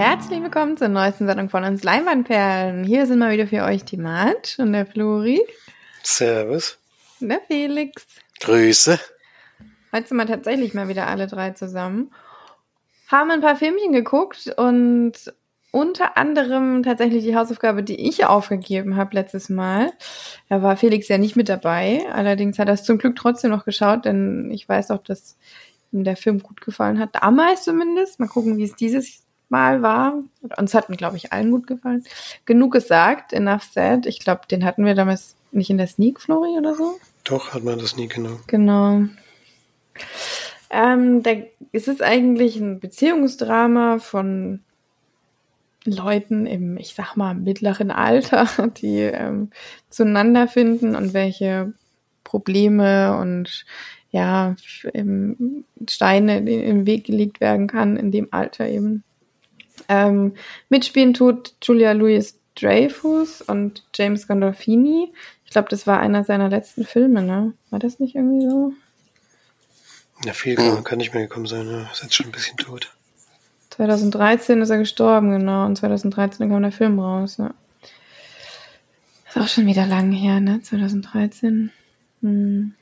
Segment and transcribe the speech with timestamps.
[0.00, 2.84] herzlich willkommen zur neuesten Sendung von uns Leinwandperlen.
[2.84, 5.42] Hier sind mal wieder für euch die Mart und der Flori.
[6.02, 6.78] Servus.
[7.20, 8.06] Und der Felix.
[8.40, 8.98] Grüße.
[9.92, 12.14] Heute sind wir tatsächlich mal wieder alle drei zusammen.
[13.08, 15.12] Haben ein paar Filmchen geguckt und
[15.70, 19.92] unter anderem tatsächlich die Hausaufgabe, die ich aufgegeben habe letztes Mal.
[20.48, 22.06] Da war Felix ja nicht mit dabei.
[22.10, 25.36] Allerdings hat er es zum Glück trotzdem noch geschaut, denn ich weiß auch, dass
[25.92, 27.16] ihm der Film gut gefallen hat.
[27.16, 28.18] Damals zumindest.
[28.18, 30.14] Mal gucken, wie es dieses Mal war.
[30.56, 32.04] Uns hatten, glaube ich, allen gut gefallen.
[32.46, 34.06] Genug gesagt, enough said.
[34.06, 36.98] Ich glaube, den hatten wir damals nicht in der Sneak, Flori, oder so?
[37.24, 38.38] Doch, hat man das nie genau.
[38.46, 39.04] Genau.
[40.70, 41.32] Ähm, da,
[41.72, 44.60] es ist eigentlich ein Beziehungsdrama von
[45.84, 48.46] Leuten im, ich sag mal, mittleren Alter,
[48.80, 49.50] die ähm,
[49.88, 51.72] zueinander finden und welche
[52.24, 53.64] Probleme und
[54.12, 54.56] ja,
[55.88, 59.04] Steine im Weg gelegt werden kann in dem Alter eben.
[59.90, 60.34] Ähm,
[60.68, 65.12] mitspielen tut Julia Louis Dreyfus und James Gandolfini.
[65.44, 67.54] Ich glaube, das war einer seiner letzten Filme, ne?
[67.70, 68.72] War das nicht irgendwie so?
[70.24, 71.88] Ja, viel kann, kann nicht mehr gekommen sein, ne?
[71.92, 72.94] Ist jetzt schon ein bisschen tot.
[73.70, 75.66] 2013 ist er gestorben, genau.
[75.66, 77.52] Und 2013 kam der Film raus, ja.
[79.28, 80.62] Ist auch schon wieder lang her, ne?
[80.62, 81.72] 2013.
[82.22, 82.74] Hm.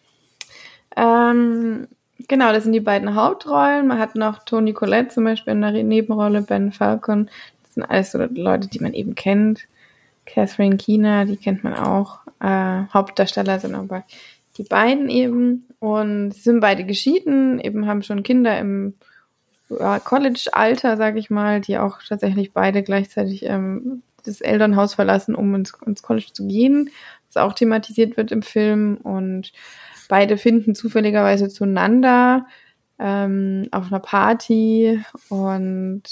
[0.94, 1.88] Ähm,
[2.26, 3.86] genau, das sind die beiden Hauptrollen.
[3.86, 7.30] Man hat noch Toni Collette zum Beispiel in der Nebenrolle, Ben Falcon.
[7.62, 9.66] Das sind alles so Leute, die man eben kennt.
[10.26, 12.20] Catherine Keener, die kennt man auch.
[12.40, 14.04] Äh, Hauptdarsteller sind aber
[14.58, 15.64] die beiden eben.
[15.80, 18.94] Und sind beide geschieden, eben haben schon Kinder im
[19.70, 25.54] ja, College-Alter, sag ich mal, die auch tatsächlich beide gleichzeitig ähm, das Elternhaus verlassen, um
[25.54, 26.90] ins, ins College zu gehen,
[27.28, 28.96] was auch thematisiert wird im Film.
[28.96, 29.52] Und
[30.08, 32.46] beide finden zufälligerweise zueinander
[32.98, 36.02] ähm, auf einer Party und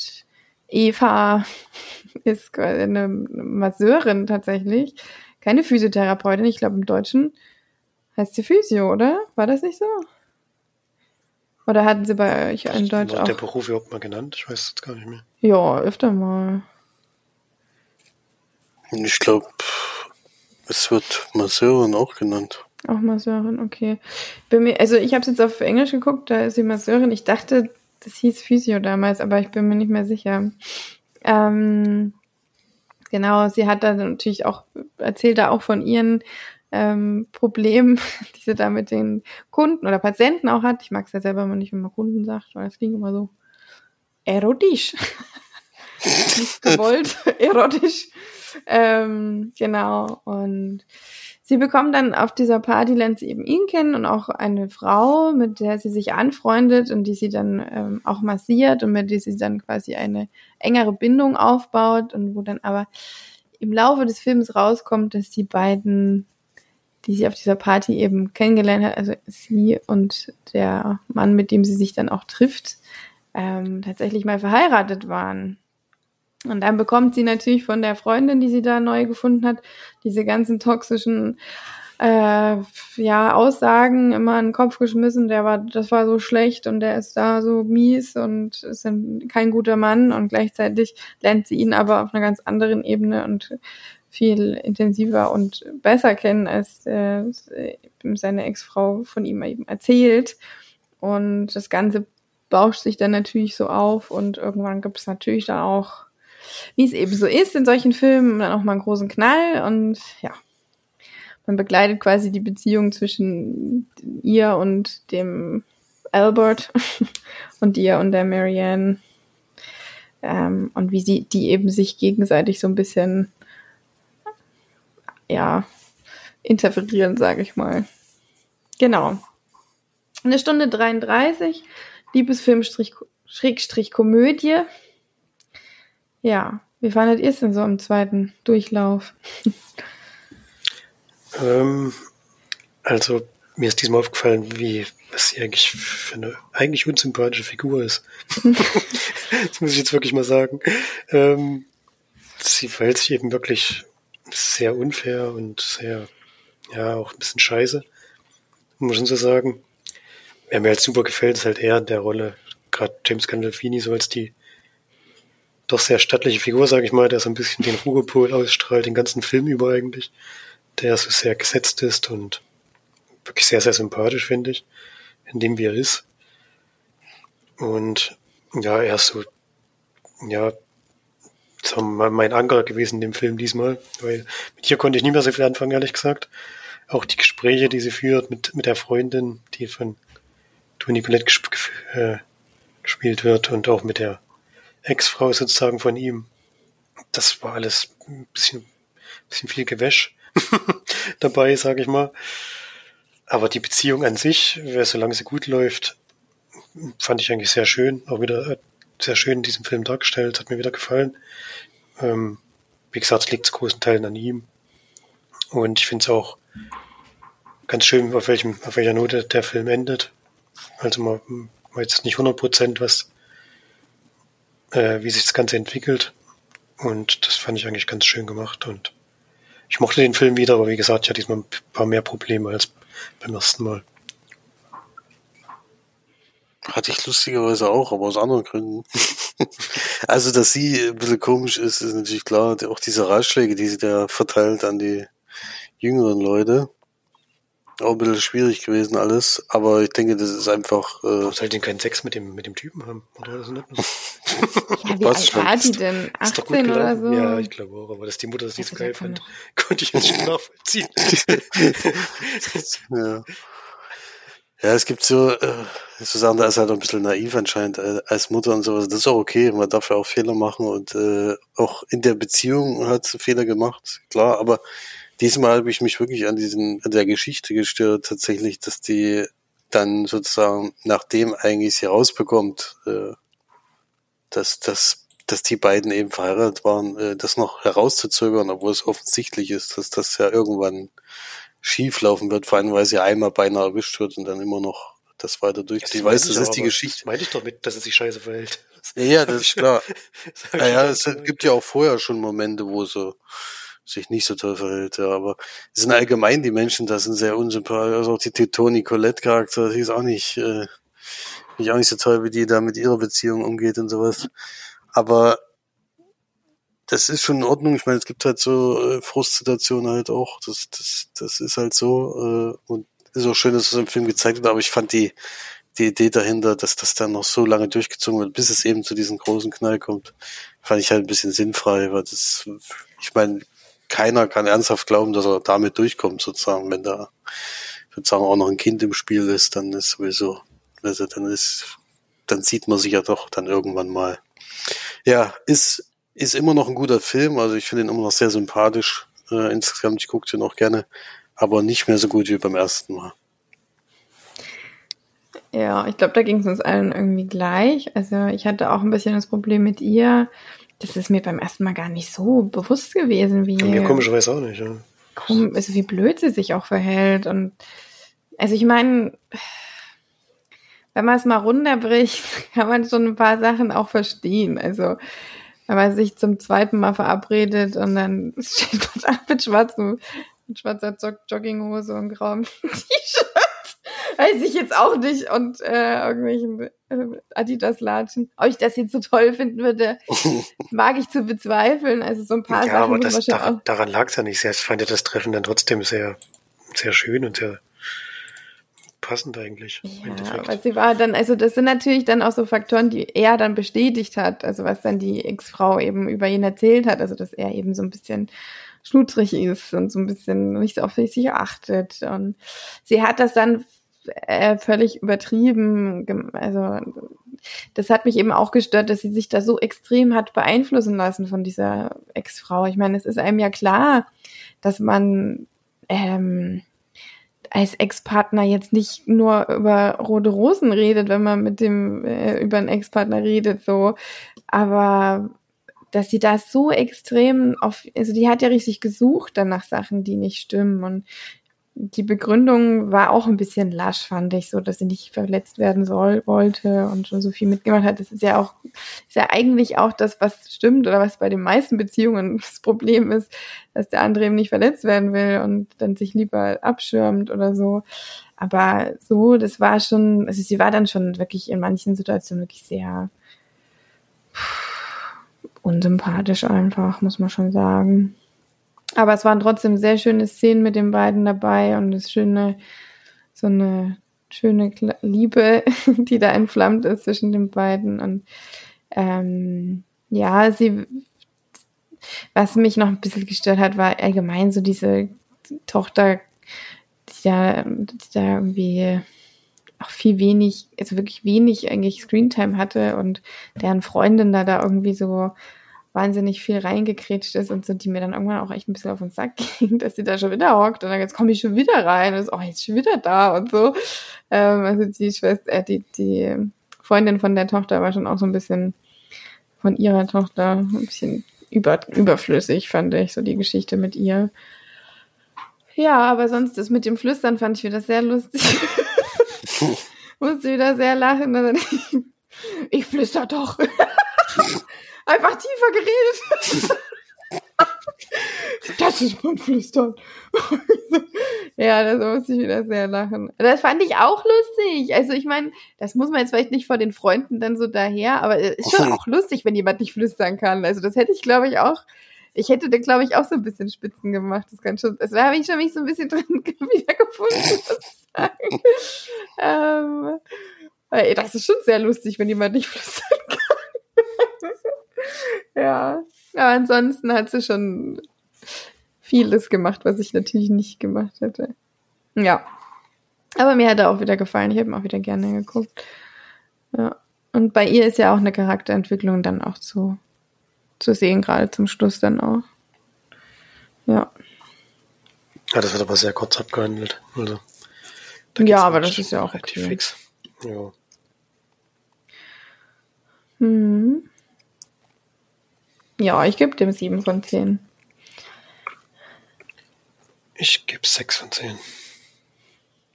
[0.69, 1.45] Eva
[2.25, 4.95] ist eine Masseurin tatsächlich,
[5.41, 6.45] keine Physiotherapeutin.
[6.45, 7.33] Ich glaube im Deutschen
[8.17, 9.21] heißt sie Physio, oder?
[9.35, 9.85] War das nicht so?
[11.67, 13.25] Oder hatten sie bei euch in Deutsch auch?
[13.25, 14.37] der Beruf überhaupt mal genannt?
[14.37, 15.25] Ich weiß es gar nicht mehr.
[15.41, 16.63] Ja, öfter mal.
[18.93, 19.49] Ich glaube,
[20.69, 22.66] es wird Masseurin auch genannt.
[22.87, 23.99] Auch Masseurin, okay.
[24.51, 27.11] Mir, also ich habe es jetzt auf Englisch geguckt, da ist sie Masseurin.
[27.11, 27.71] Ich dachte,
[28.01, 30.51] das hieß Physio damals, aber ich bin mir nicht mehr sicher.
[31.25, 32.13] Ähm,
[33.11, 34.65] genau, sie hat da natürlich auch,
[34.99, 36.23] erzählt da auch von ihren
[36.73, 37.97] ähm, Problemen,
[38.37, 40.83] die sie da mit den Kunden oder Patienten auch hat.
[40.83, 43.13] Ich mag es ja selber immer nicht, wenn man Kunden sagt, weil das klingt immer
[43.13, 43.31] so
[44.25, 44.95] erotisch.
[46.05, 48.09] nicht gewollt, erotisch.
[48.67, 50.21] Ähm, genau.
[50.25, 50.85] Und
[51.47, 55.33] sie bekommt dann auf dieser Party, lernt sie eben ihn kennen und auch eine Frau,
[55.33, 59.21] mit der sie sich anfreundet und die sie dann ähm, auch massiert und mit der
[59.21, 62.89] sie dann quasi eine engere Bindung aufbaut und wo dann aber
[63.61, 66.27] im Laufe des Films rauskommt, dass die beiden,
[67.05, 71.63] die sie auf dieser Party eben kennengelernt hat, also sie und der Mann, mit dem
[71.63, 72.79] sie sich dann auch trifft,
[73.35, 75.59] ähm, tatsächlich mal verheiratet waren.
[76.51, 79.59] Und dann bekommt sie natürlich von der Freundin, die sie da neu gefunden hat,
[80.05, 81.39] diese ganzen toxischen
[81.99, 82.57] äh,
[82.97, 86.99] ja, Aussagen immer in den Kopf geschmissen, der war, das war so schlecht und der
[86.99, 91.73] ist da so mies und ist ein, kein guter Mann und gleichzeitig lernt sie ihn
[91.73, 93.59] aber auf einer ganz anderen Ebene und
[94.09, 97.25] viel intensiver und besser kennen, als äh,
[98.15, 100.37] seine Ex-Frau von ihm eben erzählt.
[101.01, 102.07] Und das Ganze
[102.49, 106.06] bauscht sich dann natürlich so auf und irgendwann gibt es natürlich dann auch
[106.75, 109.99] wie es eben so ist in solchen Filmen, dann auch mal einen großen Knall und
[110.23, 110.33] ja,
[111.47, 113.89] man begleitet quasi die Beziehung zwischen
[114.23, 115.63] ihr und dem
[116.13, 116.73] Albert
[117.61, 118.99] und ihr und der Marianne
[120.23, 123.33] ähm, und wie sie die eben sich gegenseitig so ein bisschen
[125.29, 125.67] ja
[126.43, 127.85] interferieren, sage ich mal.
[128.79, 129.19] Genau.
[130.23, 131.63] Eine Stunde 33,
[132.13, 132.63] Liebesfilm
[133.27, 134.61] Schrägstrich Komödie.
[136.27, 139.15] Ja, wie fandet ihr es denn so im zweiten Durchlauf?
[141.41, 141.93] ähm,
[142.83, 143.21] also,
[143.55, 148.03] mir ist diesmal aufgefallen, wie, was sie eigentlich für eine eigentlich unsympathische Figur ist.
[148.43, 150.59] das muss ich jetzt wirklich mal sagen.
[151.11, 151.65] Ähm,
[152.39, 153.85] sie verhält sich eben wirklich
[154.33, 156.09] sehr unfair und sehr,
[156.75, 157.85] ja, auch ein bisschen scheiße,
[158.81, 159.63] muss man so sagen.
[160.51, 162.37] Wer mir halt super gefällt, ist halt er in der Rolle,
[162.73, 164.35] gerade James Gandolfini, so als die
[165.67, 168.95] doch sehr stattliche Figur, sage ich mal, der so ein bisschen den Ruhepol ausstrahlt, den
[168.95, 170.13] ganzen Film über eigentlich,
[170.81, 172.43] der so sehr gesetzt ist und
[173.25, 174.65] wirklich sehr, sehr sympathisch, finde ich,
[175.33, 176.05] in dem wie er ist.
[177.59, 178.17] Und
[178.55, 179.25] ja, er ist so,
[180.29, 180.53] ja,
[181.75, 184.25] war mein Anker gewesen in dem Film diesmal, weil
[184.55, 186.29] mit ihr konnte ich nicht mehr so viel anfangen, ehrlich gesagt.
[186.87, 189.97] Auch die Gespräche, die sie führt mit, mit der Freundin, die von
[190.79, 191.49] Toni Collette gesp
[191.95, 192.19] äh,
[192.85, 194.21] gespielt wird und auch mit der
[194.87, 196.27] Ex-Frau sozusagen von ihm.
[197.13, 198.65] Das war alles ein bisschen,
[199.29, 200.15] bisschen viel Gewäsch
[201.21, 202.13] dabei, sage ich mal.
[203.27, 205.97] Aber die Beziehung an sich, solange sie gut läuft,
[206.99, 208.03] fand ich eigentlich sehr schön.
[208.07, 208.57] Auch wieder äh,
[209.01, 211.17] sehr schön in diesem Film dargestellt, hat mir wieder gefallen.
[212.01, 212.39] Ähm,
[212.93, 214.45] wie gesagt, es liegt zu großen Teilen an ihm.
[215.51, 216.39] Und ich finde es auch
[217.67, 220.13] ganz schön, auf, welchem, auf welcher Note der Film endet.
[220.79, 223.11] Also man weiß nicht 100 Prozent, was,
[224.73, 226.13] äh, wie sich das Ganze entwickelt.
[226.79, 228.67] Und das fand ich eigentlich ganz schön gemacht.
[228.67, 228.93] Und
[229.69, 232.51] ich mochte den Film wieder, aber wie gesagt, ich hatte diesmal ein paar mehr Probleme
[232.51, 232.73] als
[233.21, 233.85] beim ersten Mal.
[236.65, 238.85] Hatte ich lustigerweise auch, aber aus anderen Gründen.
[240.09, 242.57] also, dass sie ein bisschen komisch ist, ist natürlich klar.
[242.69, 245.07] Auch diese Ratschläge, die sie da verteilt an die
[245.79, 246.69] jüngeren Leute.
[247.83, 251.05] Auch ein bisschen schwierig gewesen alles, aber ich denke, das ist einfach.
[251.05, 253.03] Äh, Warum soll denn keinen Sex mit dem, mit dem Typen haben?
[253.21, 253.65] Oder das nicht?
[254.85, 256.11] ja, wie alt war die denn?
[256.19, 257.13] 18 oder so?
[257.13, 259.21] Ja, ich glaube auch, aber dass die Mutter das nicht so geil fand,
[259.57, 260.89] konnte ich jetzt schon nachvollziehen.
[262.91, 263.25] ja.
[264.63, 265.65] Ja, es gibt so, äh,
[266.01, 268.89] so Sachen, da ist halt ein bisschen naiv anscheinend äh, als Mutter und sowas.
[268.89, 272.15] Das ist auch okay, man darf ja auch Fehler machen und äh, auch in der
[272.15, 274.61] Beziehung hat sie Fehler gemacht, klar, aber
[275.21, 279.27] diesmal habe ich mich wirklich an diesen, an der Geschichte gestört, tatsächlich, dass die
[279.71, 283.13] dann sozusagen, nachdem eigentlich sie rausbekommt, äh,
[284.31, 289.51] dass, dass, dass die beiden eben verheiratet waren, äh, das noch herauszuzögern, obwohl es offensichtlich
[289.51, 290.91] ist, dass das ja irgendwann
[291.61, 294.95] schief laufen wird, vor allem weil sie einmal beinahe erwischt wird und dann immer noch
[295.19, 295.97] das weiter durchzieht.
[295.97, 296.99] Ich weiß, das ist die Geschichte.
[297.01, 298.61] Das meinte ich doch mit, dass es sich scheiße verhält.
[298.95, 299.83] Ja, das ist klar.
[300.53, 303.13] naja, es gibt ja auch vorher schon Momente, wo sie
[303.87, 305.37] sich nicht so toll verhält, ja, aber
[305.75, 309.71] es sind allgemein die Menschen, das sind sehr unsympathisch, also auch die Toni Colette Charakter,
[309.71, 310.67] die ist auch nicht, äh,
[311.59, 314.29] nicht auch nicht so toll, wie die da mit ihrer Beziehung umgeht und sowas.
[314.93, 315.39] Aber
[316.87, 317.75] das ist schon in Ordnung.
[317.75, 320.41] Ich meine, es gibt halt so äh, Frustsituationen halt auch.
[320.47, 322.55] Das, das, das ist halt so.
[322.55, 322.87] Äh, und
[323.17, 325.13] ist auch schön, dass es im Film gezeigt wird, aber ich fand die,
[325.79, 328.95] die Idee dahinter, dass das dann noch so lange durchgezogen wird, bis es eben zu
[328.95, 330.15] diesem großen Knall kommt,
[330.63, 332.49] fand ich halt ein bisschen sinnfrei, weil das,
[333.01, 333.41] ich meine,
[333.89, 337.11] keiner kann ernsthaft glauben, dass er damit durchkommt, sozusagen, wenn da
[337.95, 340.41] sozusagen auch noch ein Kind im Spiel ist, dann ist sowieso,
[340.83, 341.79] also dann ist,
[342.27, 344.19] dann sieht man sich ja doch dann irgendwann mal.
[345.05, 348.31] Ja, ist ist immer noch ein guter Film, also ich finde ihn immer noch sehr
[348.31, 349.07] sympathisch.
[349.31, 350.87] Äh, insgesamt, ich gucke den auch gerne,
[351.35, 353.13] aber nicht mehr so gut wie beim ersten Mal.
[355.53, 357.95] Ja, ich glaube, da ging es uns allen irgendwie gleich.
[357.95, 360.29] Also ich hatte auch ein bisschen das Problem mit ihr.
[360.79, 363.57] Das ist mir beim ersten Mal gar nicht so bewusst gewesen, wie.
[363.57, 364.77] Mir komischerweise auch nicht, ja.
[365.55, 367.27] Also wie blöd sie sich auch verhält.
[367.27, 367.53] Und
[368.39, 369.17] also ich meine,
[370.95, 372.23] wenn man es mal runterbricht,
[372.55, 374.59] kann man schon ein paar Sachen auch verstehen.
[374.59, 374.97] Also
[375.67, 379.99] wenn man sich zum zweiten Mal verabredet und dann steht man da mit schwarzem,
[380.47, 380.97] mit schwarzer
[381.29, 383.46] Jogginghose und grauem T-Shirt.
[384.17, 385.31] Weiß ich jetzt auch nicht.
[385.31, 388.31] Und äh, irgendwelchen äh, Adidas-Latschen.
[388.37, 389.99] Ob ich das jetzt so toll finden würde,
[390.71, 392.03] mag ich zu bezweifeln.
[392.03, 392.95] Also so ein paar ja, Sachen.
[392.95, 394.45] Aber das, daran, daran lag es ja nicht.
[394.45, 396.17] Ich fand ja das Treffen dann trotzdem sehr,
[396.75, 397.61] sehr schön und sehr
[399.07, 399.81] passend eigentlich.
[399.85, 403.37] Ja, aber sie war dann, also das sind natürlich dann auch so Faktoren, die er
[403.37, 407.33] dann bestätigt hat, also was dann die Ex-Frau eben über ihn erzählt hat, also dass
[407.33, 408.29] er eben so ein bisschen
[408.83, 412.37] schludrig ist und so ein bisschen nicht auf sich achtet und
[412.85, 413.65] sie hat das dann
[414.09, 416.81] äh, völlig übertrieben, also
[417.75, 421.27] das hat mich eben auch gestört, dass sie sich da so extrem hat beeinflussen lassen
[421.27, 422.67] von dieser Ex-Frau.
[422.67, 424.07] Ich meine, es ist einem ja klar,
[424.61, 425.47] dass man
[425.89, 426.63] ähm,
[427.51, 432.59] als Ex-Partner jetzt nicht nur über rote Rosen redet, wenn man mit dem äh, über
[432.59, 433.95] einen Ex-Partner redet, so,
[434.47, 435.31] aber
[435.91, 440.05] dass sie da so extrem auf, also die hat ja richtig gesucht dann nach Sachen,
[440.05, 441.07] die nicht stimmen und
[441.79, 445.85] die Begründung war auch ein bisschen lasch, fand ich, so, dass sie nicht verletzt werden
[445.85, 448.01] soll, wollte und schon so viel mitgemacht hat.
[448.01, 448.55] Das ist ja auch,
[449.07, 453.13] ist ja eigentlich auch das, was stimmt oder was bei den meisten Beziehungen das Problem
[453.13, 453.31] ist,
[453.75, 457.83] dass der andere eben nicht verletzt werden will und dann sich lieber abschirmt oder so.
[458.37, 462.63] Aber so, das war schon, also sie war dann schon wirklich in manchen Situationen wirklich
[462.63, 463.11] sehr
[465.63, 468.15] unsympathisch einfach, muss man schon sagen.
[468.97, 472.57] Aber es waren trotzdem sehr schöne Szenen mit den beiden dabei und es schöne,
[473.35, 473.99] so eine
[474.31, 474.73] schöne
[475.03, 478.01] Liebe, die da entflammt ist zwischen den beiden.
[478.01, 478.25] Und
[478.91, 480.87] ähm, ja, sie,
[482.33, 485.11] was mich noch ein bisschen gestört hat, war allgemein so diese
[485.67, 486.21] Tochter,
[487.09, 489.01] die da, die da irgendwie
[489.79, 493.21] auch viel wenig, also wirklich wenig eigentlich Screentime hatte und
[493.61, 495.33] deren Freundin da da irgendwie so
[495.97, 498.99] wahnsinnig viel reingekretscht ist und so, die mir dann irgendwann auch echt ein bisschen auf
[498.99, 501.57] den Sack ging, dass sie da schon wieder hockt und dann jetzt komme ich schon
[501.57, 503.75] wieder rein und ist, oh, jetzt schon wieder da und so.
[504.31, 506.37] Ähm, also die Schwester, äh, die, die
[506.83, 508.75] Freundin von der Tochter war schon auch so ein bisschen
[509.63, 514.31] von ihrer Tochter ein bisschen über, überflüssig, fand ich, so die Geschichte mit ihr.
[515.77, 518.43] Ja, aber sonst das mit dem Flüstern fand ich wieder sehr lustig.
[520.21, 521.59] Musste wieder sehr lachen.
[522.71, 523.57] Ich flüster doch
[525.07, 526.79] einfach tiefer geredet.
[528.79, 529.95] das ist mein Flüstern.
[531.57, 533.33] ja, das muss ich wieder sehr lachen.
[533.39, 534.95] Das fand ich auch lustig.
[534.95, 538.23] Also ich meine, das muss man jetzt vielleicht nicht vor den Freunden dann so daher,
[538.23, 540.65] aber es ist schon auch lustig, wenn jemand nicht flüstern kann.
[540.65, 541.85] Also das hätte ich, glaube ich, auch,
[542.35, 544.47] ich hätte da, glaube ich, auch so ein bisschen Spitzen gemacht.
[544.51, 547.79] Das kann schon, also da habe ich schon mich so ein bisschen drin wiedergefunden, muss
[547.79, 548.61] ich sagen.
[549.39, 550.21] ähm,
[551.15, 553.36] das ist schon sehr lustig, wenn jemand nicht flüstern kann
[555.55, 556.03] ja.
[556.35, 558.01] Aber ansonsten hat sie schon
[559.01, 561.55] vieles gemacht, was ich natürlich nicht gemacht hätte.
[562.15, 562.45] Ja.
[563.39, 564.51] Aber mir hat er auch wieder gefallen.
[564.51, 565.85] Ich habe ihn auch wieder gerne geguckt.
[566.77, 566.97] Ja.
[567.33, 569.99] Und bei ihr ist ja auch eine Charakterentwicklung dann auch zu,
[570.79, 572.43] zu sehen, gerade zum Schluss dann auch.
[573.87, 574.11] Ja.
[575.53, 577.01] Ja, das wird aber sehr kurz abgehandelt.
[577.15, 577.39] Also,
[578.39, 579.61] ja, aber das ist ja auch okay.
[579.61, 579.97] Fix.
[580.43, 580.73] Ja.
[583.39, 584.09] Hm.
[585.99, 587.59] Ja, ich gebe dem 7 von 10.
[590.35, 591.59] Ich gebe 6 von 10.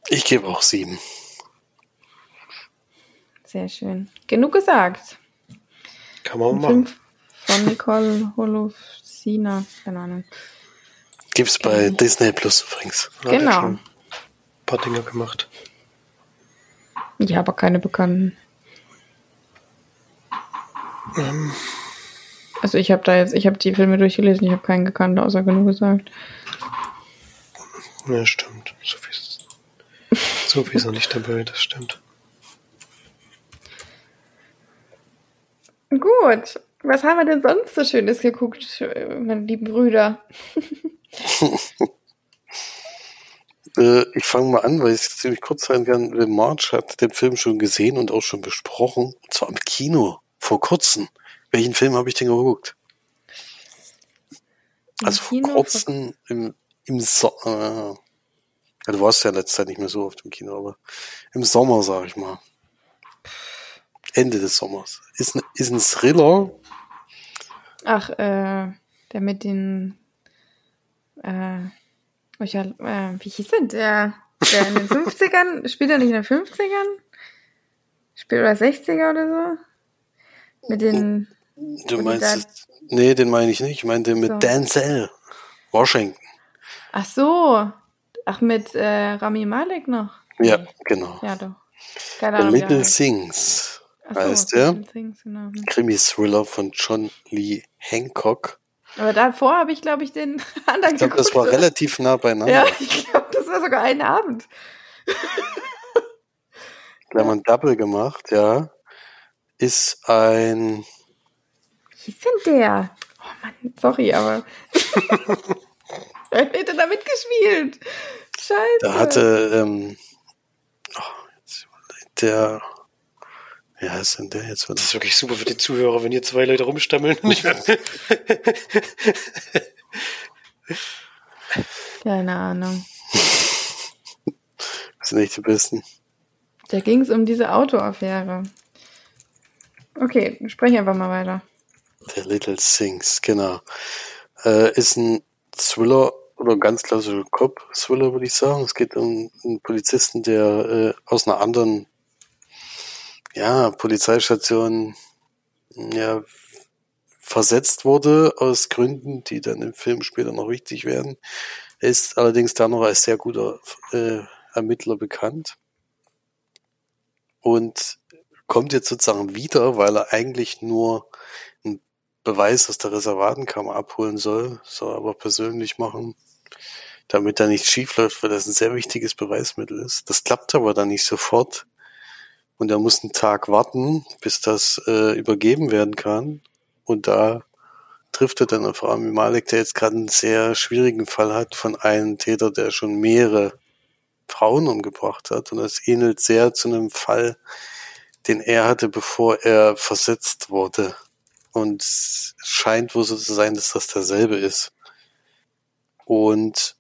[0.09, 0.99] Ich gebe auch 7.
[3.43, 4.09] Sehr schön.
[4.27, 5.17] Genug gesagt.
[6.23, 6.89] Kann man auch machen.
[7.45, 9.65] Von Nicole Holofsina.
[9.83, 10.23] Keine Ahnung.
[11.33, 11.97] Gibt's bei ähm.
[11.97, 13.09] Disney Plus übrigens.
[13.23, 13.61] Genau.
[13.67, 13.79] Ein
[14.65, 15.49] paar Dinge gemacht.
[17.17, 18.37] Ja, aber keine bekannten.
[21.17, 21.51] Ähm,
[22.61, 25.43] also ich habe da jetzt, ich habe die Filme durchgelesen, ich habe keinen gekannt, außer
[25.43, 26.11] genug gesagt.
[28.07, 28.75] Ja, stimmt.
[28.83, 29.47] So viel ist,
[30.47, 32.01] so viel ist noch nicht dabei, das stimmt.
[35.89, 36.59] Gut.
[36.83, 38.83] Was haben wir denn sonst so Schönes geguckt,
[39.19, 40.23] meine lieben Brüder?
[43.77, 46.09] äh, ich fange mal an, weil ich ziemlich kurz sein kann.
[46.29, 49.13] March hat den Film schon gesehen und auch schon besprochen.
[49.21, 51.07] Und zwar im Kino, vor kurzem.
[51.51, 52.75] Welchen Film habe ich denn geguckt?
[55.01, 56.53] Im also Kino vor kurzem im,
[56.85, 57.95] im so äh,
[58.87, 60.77] ja, du warst ja letzte Zeit nicht mehr so oft im Kino, aber
[61.33, 62.39] im Sommer, sag ich mal.
[64.13, 65.01] Ende des Sommers.
[65.15, 66.51] Ist, ein, ist ein Thriller.
[67.85, 68.71] Ach, äh,
[69.13, 69.97] der mit den,
[71.23, 71.59] äh,
[72.39, 72.73] ich, äh,
[73.19, 74.15] wie hieß denn der?
[74.51, 76.97] Der in den 50ern, spielt er nicht in den 50ern?
[78.15, 80.69] Spielt er 60er oder so?
[80.69, 81.27] Mit den,
[81.87, 83.71] Du meinst, nee, den meine ich nicht.
[83.71, 84.37] Ich meinte mit so.
[84.37, 85.09] Denzel
[85.71, 86.19] Washington.
[86.91, 87.71] Ach so.
[88.25, 90.13] Ach, mit äh, Rami Malek noch?
[90.39, 91.19] Ja, genau.
[91.21, 91.51] Ja, doch.
[92.19, 94.73] Keine Ahnung, The Little Things so, heißt der.
[94.73, 95.51] Genau.
[95.67, 98.59] Krimi-Thriller von John Lee Hancock.
[98.97, 102.53] Aber davor habe ich, glaube ich, den anderen Ich glaube, das war relativ nah beieinander.
[102.53, 104.47] Ja, ich glaube, das war sogar ein Abend.
[107.13, 108.69] Da haben wir ein Double gemacht, ja.
[109.57, 110.85] Ist ein
[112.03, 112.95] hieß denn der?
[113.19, 114.43] Oh Mann, sorry, aber.
[116.31, 117.79] er hätte da mitgespielt.
[118.39, 118.79] Scheiße.
[118.81, 119.97] Da hatte, ähm,
[120.97, 121.01] oh,
[122.21, 122.61] der,
[123.79, 124.69] wie heißt denn der jetzt?
[124.69, 127.17] Das ist wirklich super für die Zuhörer, wenn hier zwei Leute rumstammeln.
[132.03, 132.85] Keine Ahnung.
[134.99, 135.83] Das sind nicht die Besten.
[136.69, 138.43] Da ging es um diese Autoaffäre.
[139.99, 141.41] Okay, spreche einfach mal weiter.
[142.07, 143.61] The Little Things, genau.
[144.43, 145.23] Äh, ist ein
[145.55, 148.63] Thriller oder ganz klassischer Cop-Thriller, würde ich sagen.
[148.63, 151.87] Es geht um einen Polizisten, der äh, aus einer anderen
[153.33, 154.95] ja, Polizeistation
[155.75, 156.23] ja,
[157.19, 161.17] versetzt wurde, aus Gründen, die dann im Film später noch wichtig werden.
[161.79, 163.59] Er ist allerdings da noch als sehr guter
[163.91, 164.19] äh,
[164.53, 165.57] Ermittler bekannt.
[167.39, 167.99] Und
[168.47, 171.09] kommt jetzt sozusagen wieder, weil er eigentlich nur
[172.23, 176.15] Beweis aus der Reservatenkammer abholen soll, soll aber persönlich machen,
[177.07, 180.09] damit da nichts schief läuft, weil das ein sehr wichtiges Beweismittel ist.
[180.09, 181.65] Das klappt aber dann nicht sofort.
[182.57, 186.41] Und er muss einen Tag warten, bis das äh, übergeben werden kann.
[186.85, 187.43] Und da
[188.11, 191.75] trifft er dann auf Rami Malek, der jetzt gerade einen sehr schwierigen Fall hat von
[191.75, 193.53] einem Täter, der schon mehrere
[194.27, 195.51] Frauen umgebracht hat.
[195.51, 197.37] Und das ähnelt sehr zu einem Fall,
[198.27, 200.95] den er hatte, bevor er versetzt wurde.
[201.53, 204.71] Und es scheint wohl so zu sein, dass das derselbe ist.
[206.05, 206.75] Und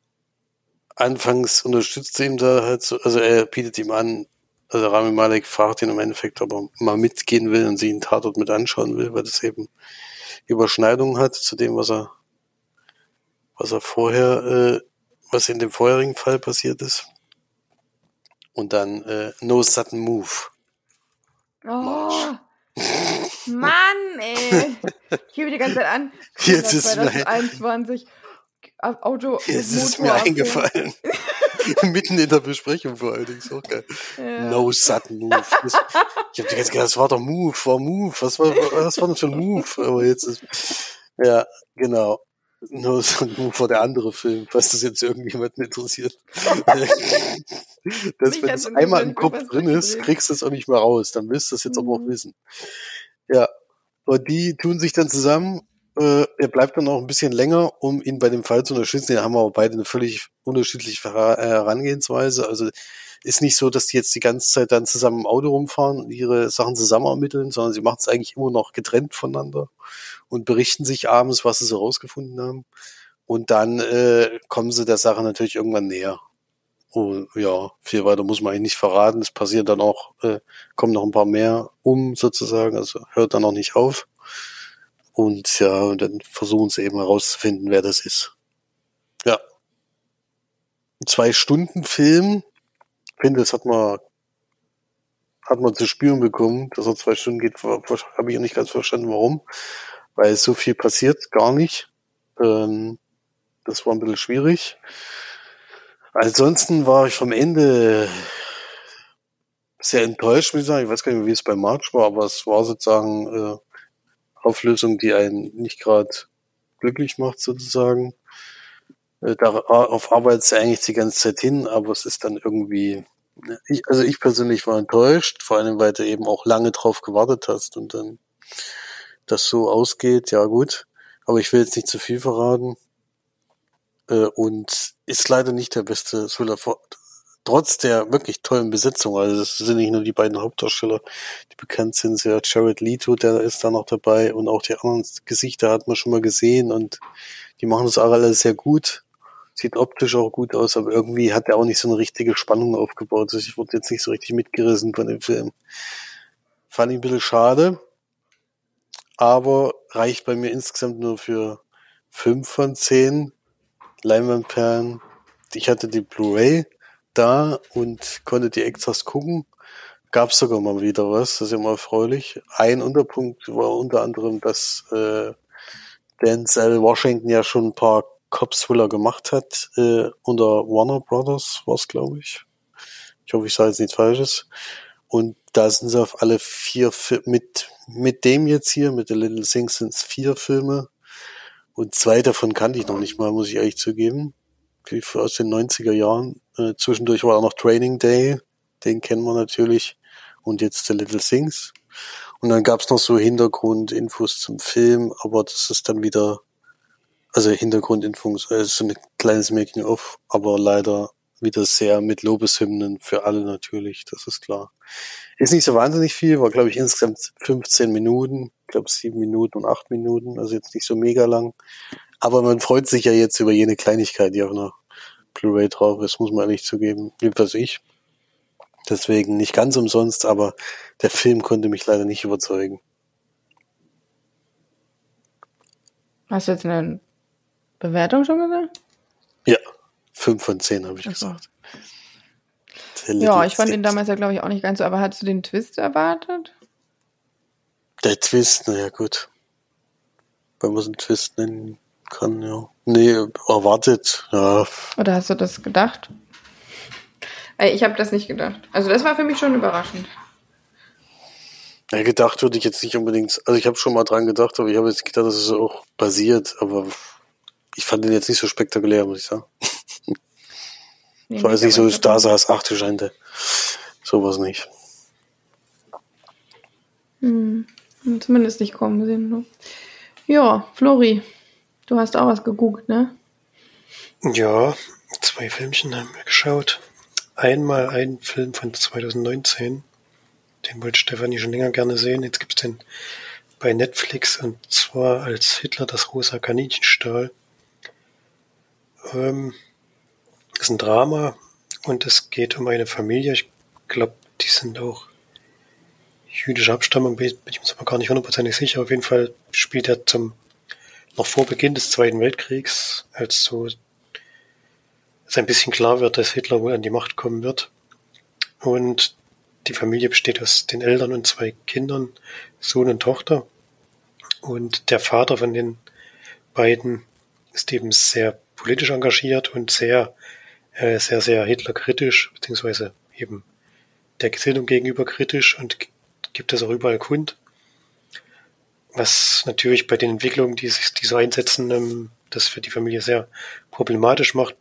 [0.95, 4.27] anfangs unterstützt er ihm da halt so, also er bietet ihm an,
[4.69, 8.01] also Rami Malek fragt ihn im Endeffekt, ob er mal mitgehen will und sich einen
[8.01, 9.67] Tatort mit anschauen will, weil das eben
[10.45, 12.11] Überschneidungen hat zu dem, was er,
[13.57, 14.79] was er vorher, äh,
[15.31, 17.05] was in dem vorherigen Fall passiert ist.
[18.53, 20.29] Und dann äh, No Sudden Move.
[21.67, 22.35] Oh.
[23.47, 24.77] Mann, ey.
[25.27, 26.11] Ich gebe die ganze Zeit an.
[26.39, 28.05] Jetzt ist 2021.
[28.79, 29.39] Auto.
[29.45, 30.93] Jetzt ist mir eingefallen.
[31.83, 33.41] Mitten in der Besprechung vor allen Dingen.
[33.41, 33.85] So geil.
[34.17, 34.49] Ja.
[34.49, 35.45] No sudden move.
[35.61, 35.73] Das,
[36.33, 38.15] ich habe die ganze gedacht, das war doch Move, war Move.
[38.19, 39.65] Was war, was war denn für ein Move?
[39.77, 40.41] Aber jetzt ist,
[41.17, 41.45] ja,
[41.75, 42.19] genau.
[42.69, 46.15] No sudden move war der andere Film, was das jetzt irgendjemanden interessiert.
[48.19, 51.11] das, wenn es einmal im Kopf drin ist, kriegst du es auch nicht mehr raus.
[51.11, 51.87] Dann willst du es jetzt mhm.
[51.87, 52.09] aber auch mhm.
[52.09, 52.35] wissen.
[53.31, 53.47] Ja.
[54.05, 55.61] Und die tun sich dann zusammen
[55.97, 59.15] äh, er bleibt dann auch ein bisschen länger, um ihn bei dem Fall zu unterstützen.
[59.15, 62.47] Da haben wir aber beide eine völlig unterschiedliche äh, Herangehensweise.
[62.47, 62.69] Also
[63.23, 66.11] ist nicht so, dass die jetzt die ganze Zeit dann zusammen im Auto rumfahren und
[66.11, 69.69] ihre Sachen zusammen ermitteln, sondern sie machen es eigentlich immer noch getrennt voneinander
[70.29, 72.65] und berichten sich abends, was sie so rausgefunden haben.
[73.25, 76.19] Und dann äh, kommen sie der Sache natürlich irgendwann näher.
[76.91, 79.21] Und ja, viel weiter muss man eigentlich nicht verraten.
[79.21, 80.41] Es passiert dann auch, äh,
[80.75, 84.07] kommen noch ein paar mehr um sozusagen, also hört dann auch nicht auf.
[85.13, 88.35] Und ja, und dann versuchen sie eben herauszufinden, wer das ist.
[89.25, 89.39] Ja.
[91.05, 92.43] Zwei Stunden Film.
[93.05, 93.99] Ich finde, das hat man,
[95.45, 97.61] hat man zu spüren bekommen, dass er zwei Stunden geht.
[97.63, 99.41] Habe ich nicht ganz verstanden, warum.
[100.15, 101.89] Weil so viel passiert gar nicht.
[102.41, 102.99] Ähm,
[103.63, 104.77] das war ein bisschen schwierig.
[106.13, 108.09] Ansonsten war ich vom Ende
[109.79, 110.85] sehr enttäuscht, muss ich sagen.
[110.85, 113.57] Ich weiß gar nicht mehr, wie es bei March war, aber es war sozusagen äh,
[114.35, 116.09] Auflösung, die einen nicht gerade
[116.79, 118.13] glücklich macht, sozusagen.
[119.21, 123.05] Äh, darauf arbeitet sie eigentlich die ganze Zeit hin, aber es ist dann irgendwie,
[123.67, 127.47] ich, also ich persönlich war enttäuscht, vor allem, weil du eben auch lange drauf gewartet
[127.47, 128.19] hast und dann
[129.25, 130.87] das so ausgeht, ja gut.
[131.25, 132.75] Aber ich will jetzt nicht zu viel verraten.
[134.11, 136.57] Äh, und ist leider nicht der beste Thriller
[137.43, 141.01] trotz der wirklich tollen Besetzung, also es sind nicht nur die beiden Hauptdarsteller,
[141.51, 145.03] die bekannt sind, ja Jared Leto, der ist da noch dabei und auch die anderen
[145.25, 146.99] Gesichter hat man schon mal gesehen und
[147.59, 149.03] die machen das auch alle sehr gut.
[149.53, 152.75] Sieht optisch auch gut aus, aber irgendwie hat er auch nicht so eine richtige Spannung
[152.75, 153.33] aufgebaut.
[153.33, 155.51] Also ich wurde jetzt nicht so richtig mitgerissen von dem Film.
[156.69, 157.79] Fand ich ein bisschen schade,
[159.17, 161.59] aber reicht bei mir insgesamt nur für
[162.09, 163.33] fünf von zehn
[164.03, 165.01] Leinwandperlen.
[165.53, 166.65] Ich hatte die Blu-ray,
[167.13, 169.45] da und konnte die Extras gucken.
[170.11, 172.41] Gab sogar mal wieder was, das ist immer erfreulich.
[172.55, 175.31] Ein Unterpunkt war unter anderem, dass äh,
[176.21, 181.87] Denzel Washington ja schon ein paar Cop-Thriller gemacht hat, äh, unter Warner Brothers war es,
[181.87, 182.41] glaube ich.
[183.25, 184.47] Ich hoffe, ich sage jetzt nichts Falsches.
[185.07, 186.91] Und da sind sie auf alle vier
[187.25, 190.89] mit mit dem jetzt hier, mit The Little Things sind es vier Filme.
[191.73, 194.33] Und zwei davon kannte ich noch nicht mal, muss ich ehrlich zugeben.
[195.13, 196.41] Aus den 90er Jahren.
[196.57, 198.39] Äh, zwischendurch war auch noch Training Day,
[198.83, 199.97] den kennen wir natürlich.
[200.43, 201.71] Und jetzt The Little Things.
[202.39, 206.39] Und dann gab's noch so Hintergrundinfos zum Film, aber das ist dann wieder,
[207.33, 213.41] also Hintergrundinfos, äh, so ein kleines Making-of, aber leider wieder sehr mit Lobeshymnen für alle
[213.41, 214.71] natürlich, das ist klar.
[215.37, 219.65] Ist nicht so wahnsinnig viel, war glaube ich insgesamt 15 Minuten, glaube 7 Minuten und
[219.65, 221.53] 8 Minuten, also jetzt nicht so mega lang.
[222.19, 224.73] Aber man freut sich ja jetzt über jene Kleinigkeit, die auf einer
[225.33, 227.11] Blu-ray drauf ist, muss man ehrlich zugeben.
[227.21, 227.79] Jedenfalls ich.
[228.89, 230.53] Deswegen nicht ganz umsonst, aber
[231.01, 232.81] der Film konnte mich leider nicht überzeugen.
[236.29, 236.99] Hast du jetzt eine
[237.79, 238.81] Bewertung schon gesagt?
[239.45, 239.57] Ja,
[240.13, 241.49] fünf von zehn habe ich Ach gesagt.
[243.07, 245.25] Ja, ich fand ihn damals ja, glaube ich, auch nicht ganz so, aber hast du
[245.25, 246.53] den Twist erwartet?
[248.03, 249.29] Der Twist, naja, gut.
[250.59, 251.77] Wenn man es einen Twist nennen
[252.09, 252.69] kann, ja.
[252.85, 253.11] Nee,
[253.47, 254.65] erwartet, ja.
[254.97, 256.09] Oder hast du das gedacht?
[257.59, 258.59] Ich habe das nicht gedacht.
[258.71, 260.07] Also das war für mich schon überraschend.
[261.91, 263.39] Ja, gedacht würde ich jetzt nicht unbedingt.
[263.45, 265.85] Also ich habe schon mal dran gedacht, aber ich habe jetzt gedacht, dass es auch
[265.97, 266.55] basiert.
[266.59, 266.87] Aber
[267.75, 269.43] ich fand den jetzt nicht so spektakulär, muss ich sagen.
[271.27, 273.13] Nee, ich weiß nicht so, da saß, ach du Schande.
[274.03, 274.67] Sowas nicht.
[277.21, 277.65] Hm.
[278.19, 279.29] Zumindest nicht kommen sehen.
[279.29, 279.45] Ne?
[280.27, 281.21] Ja, Flori,
[281.85, 283.15] du hast auch was geguckt, ne?
[284.23, 284.75] Ja,
[285.21, 286.79] zwei Filmchen haben wir geschaut.
[287.35, 289.83] Einmal ein Film von 2019.
[290.67, 292.23] Den wollte Stefanie schon länger gerne sehen.
[292.23, 292.79] Jetzt gibt's den
[293.59, 297.31] bei Netflix und zwar als Hitler das rosa Kaninchenstahl.
[299.13, 299.53] Ähm,
[300.59, 301.35] ist ein Drama
[301.83, 303.33] und es geht um eine Familie.
[303.33, 303.49] Ich
[303.87, 305.07] glaube, die sind auch
[306.45, 308.81] jüdischer Abstammung, bin ich mir aber gar nicht hundertprozentig sicher.
[308.81, 310.33] Auf jeden Fall spielt er zum
[311.17, 313.67] noch vor Beginn des Zweiten Weltkriegs, als so
[315.31, 317.71] es ein bisschen klar wird, dass Hitler wohl an die Macht kommen wird.
[318.59, 319.15] Und
[319.67, 322.09] die Familie besteht aus den Eltern und zwei Kindern,
[322.59, 323.47] Sohn und Tochter.
[324.41, 325.77] Und der Vater von den
[326.53, 327.03] beiden
[327.53, 330.13] ist eben sehr politisch engagiert und sehr,
[330.73, 333.43] äh, sehr, sehr Hitler-kritisch, beziehungsweise eben
[334.19, 335.77] der Gesinnung gegenüber kritisch und
[336.33, 337.37] gibt es auch überall kund.
[338.93, 343.01] Was natürlich bei den Entwicklungen, die sich die so einsetzen, ähm, das für die Familie
[343.01, 343.27] sehr
[343.71, 344.55] problematisch macht,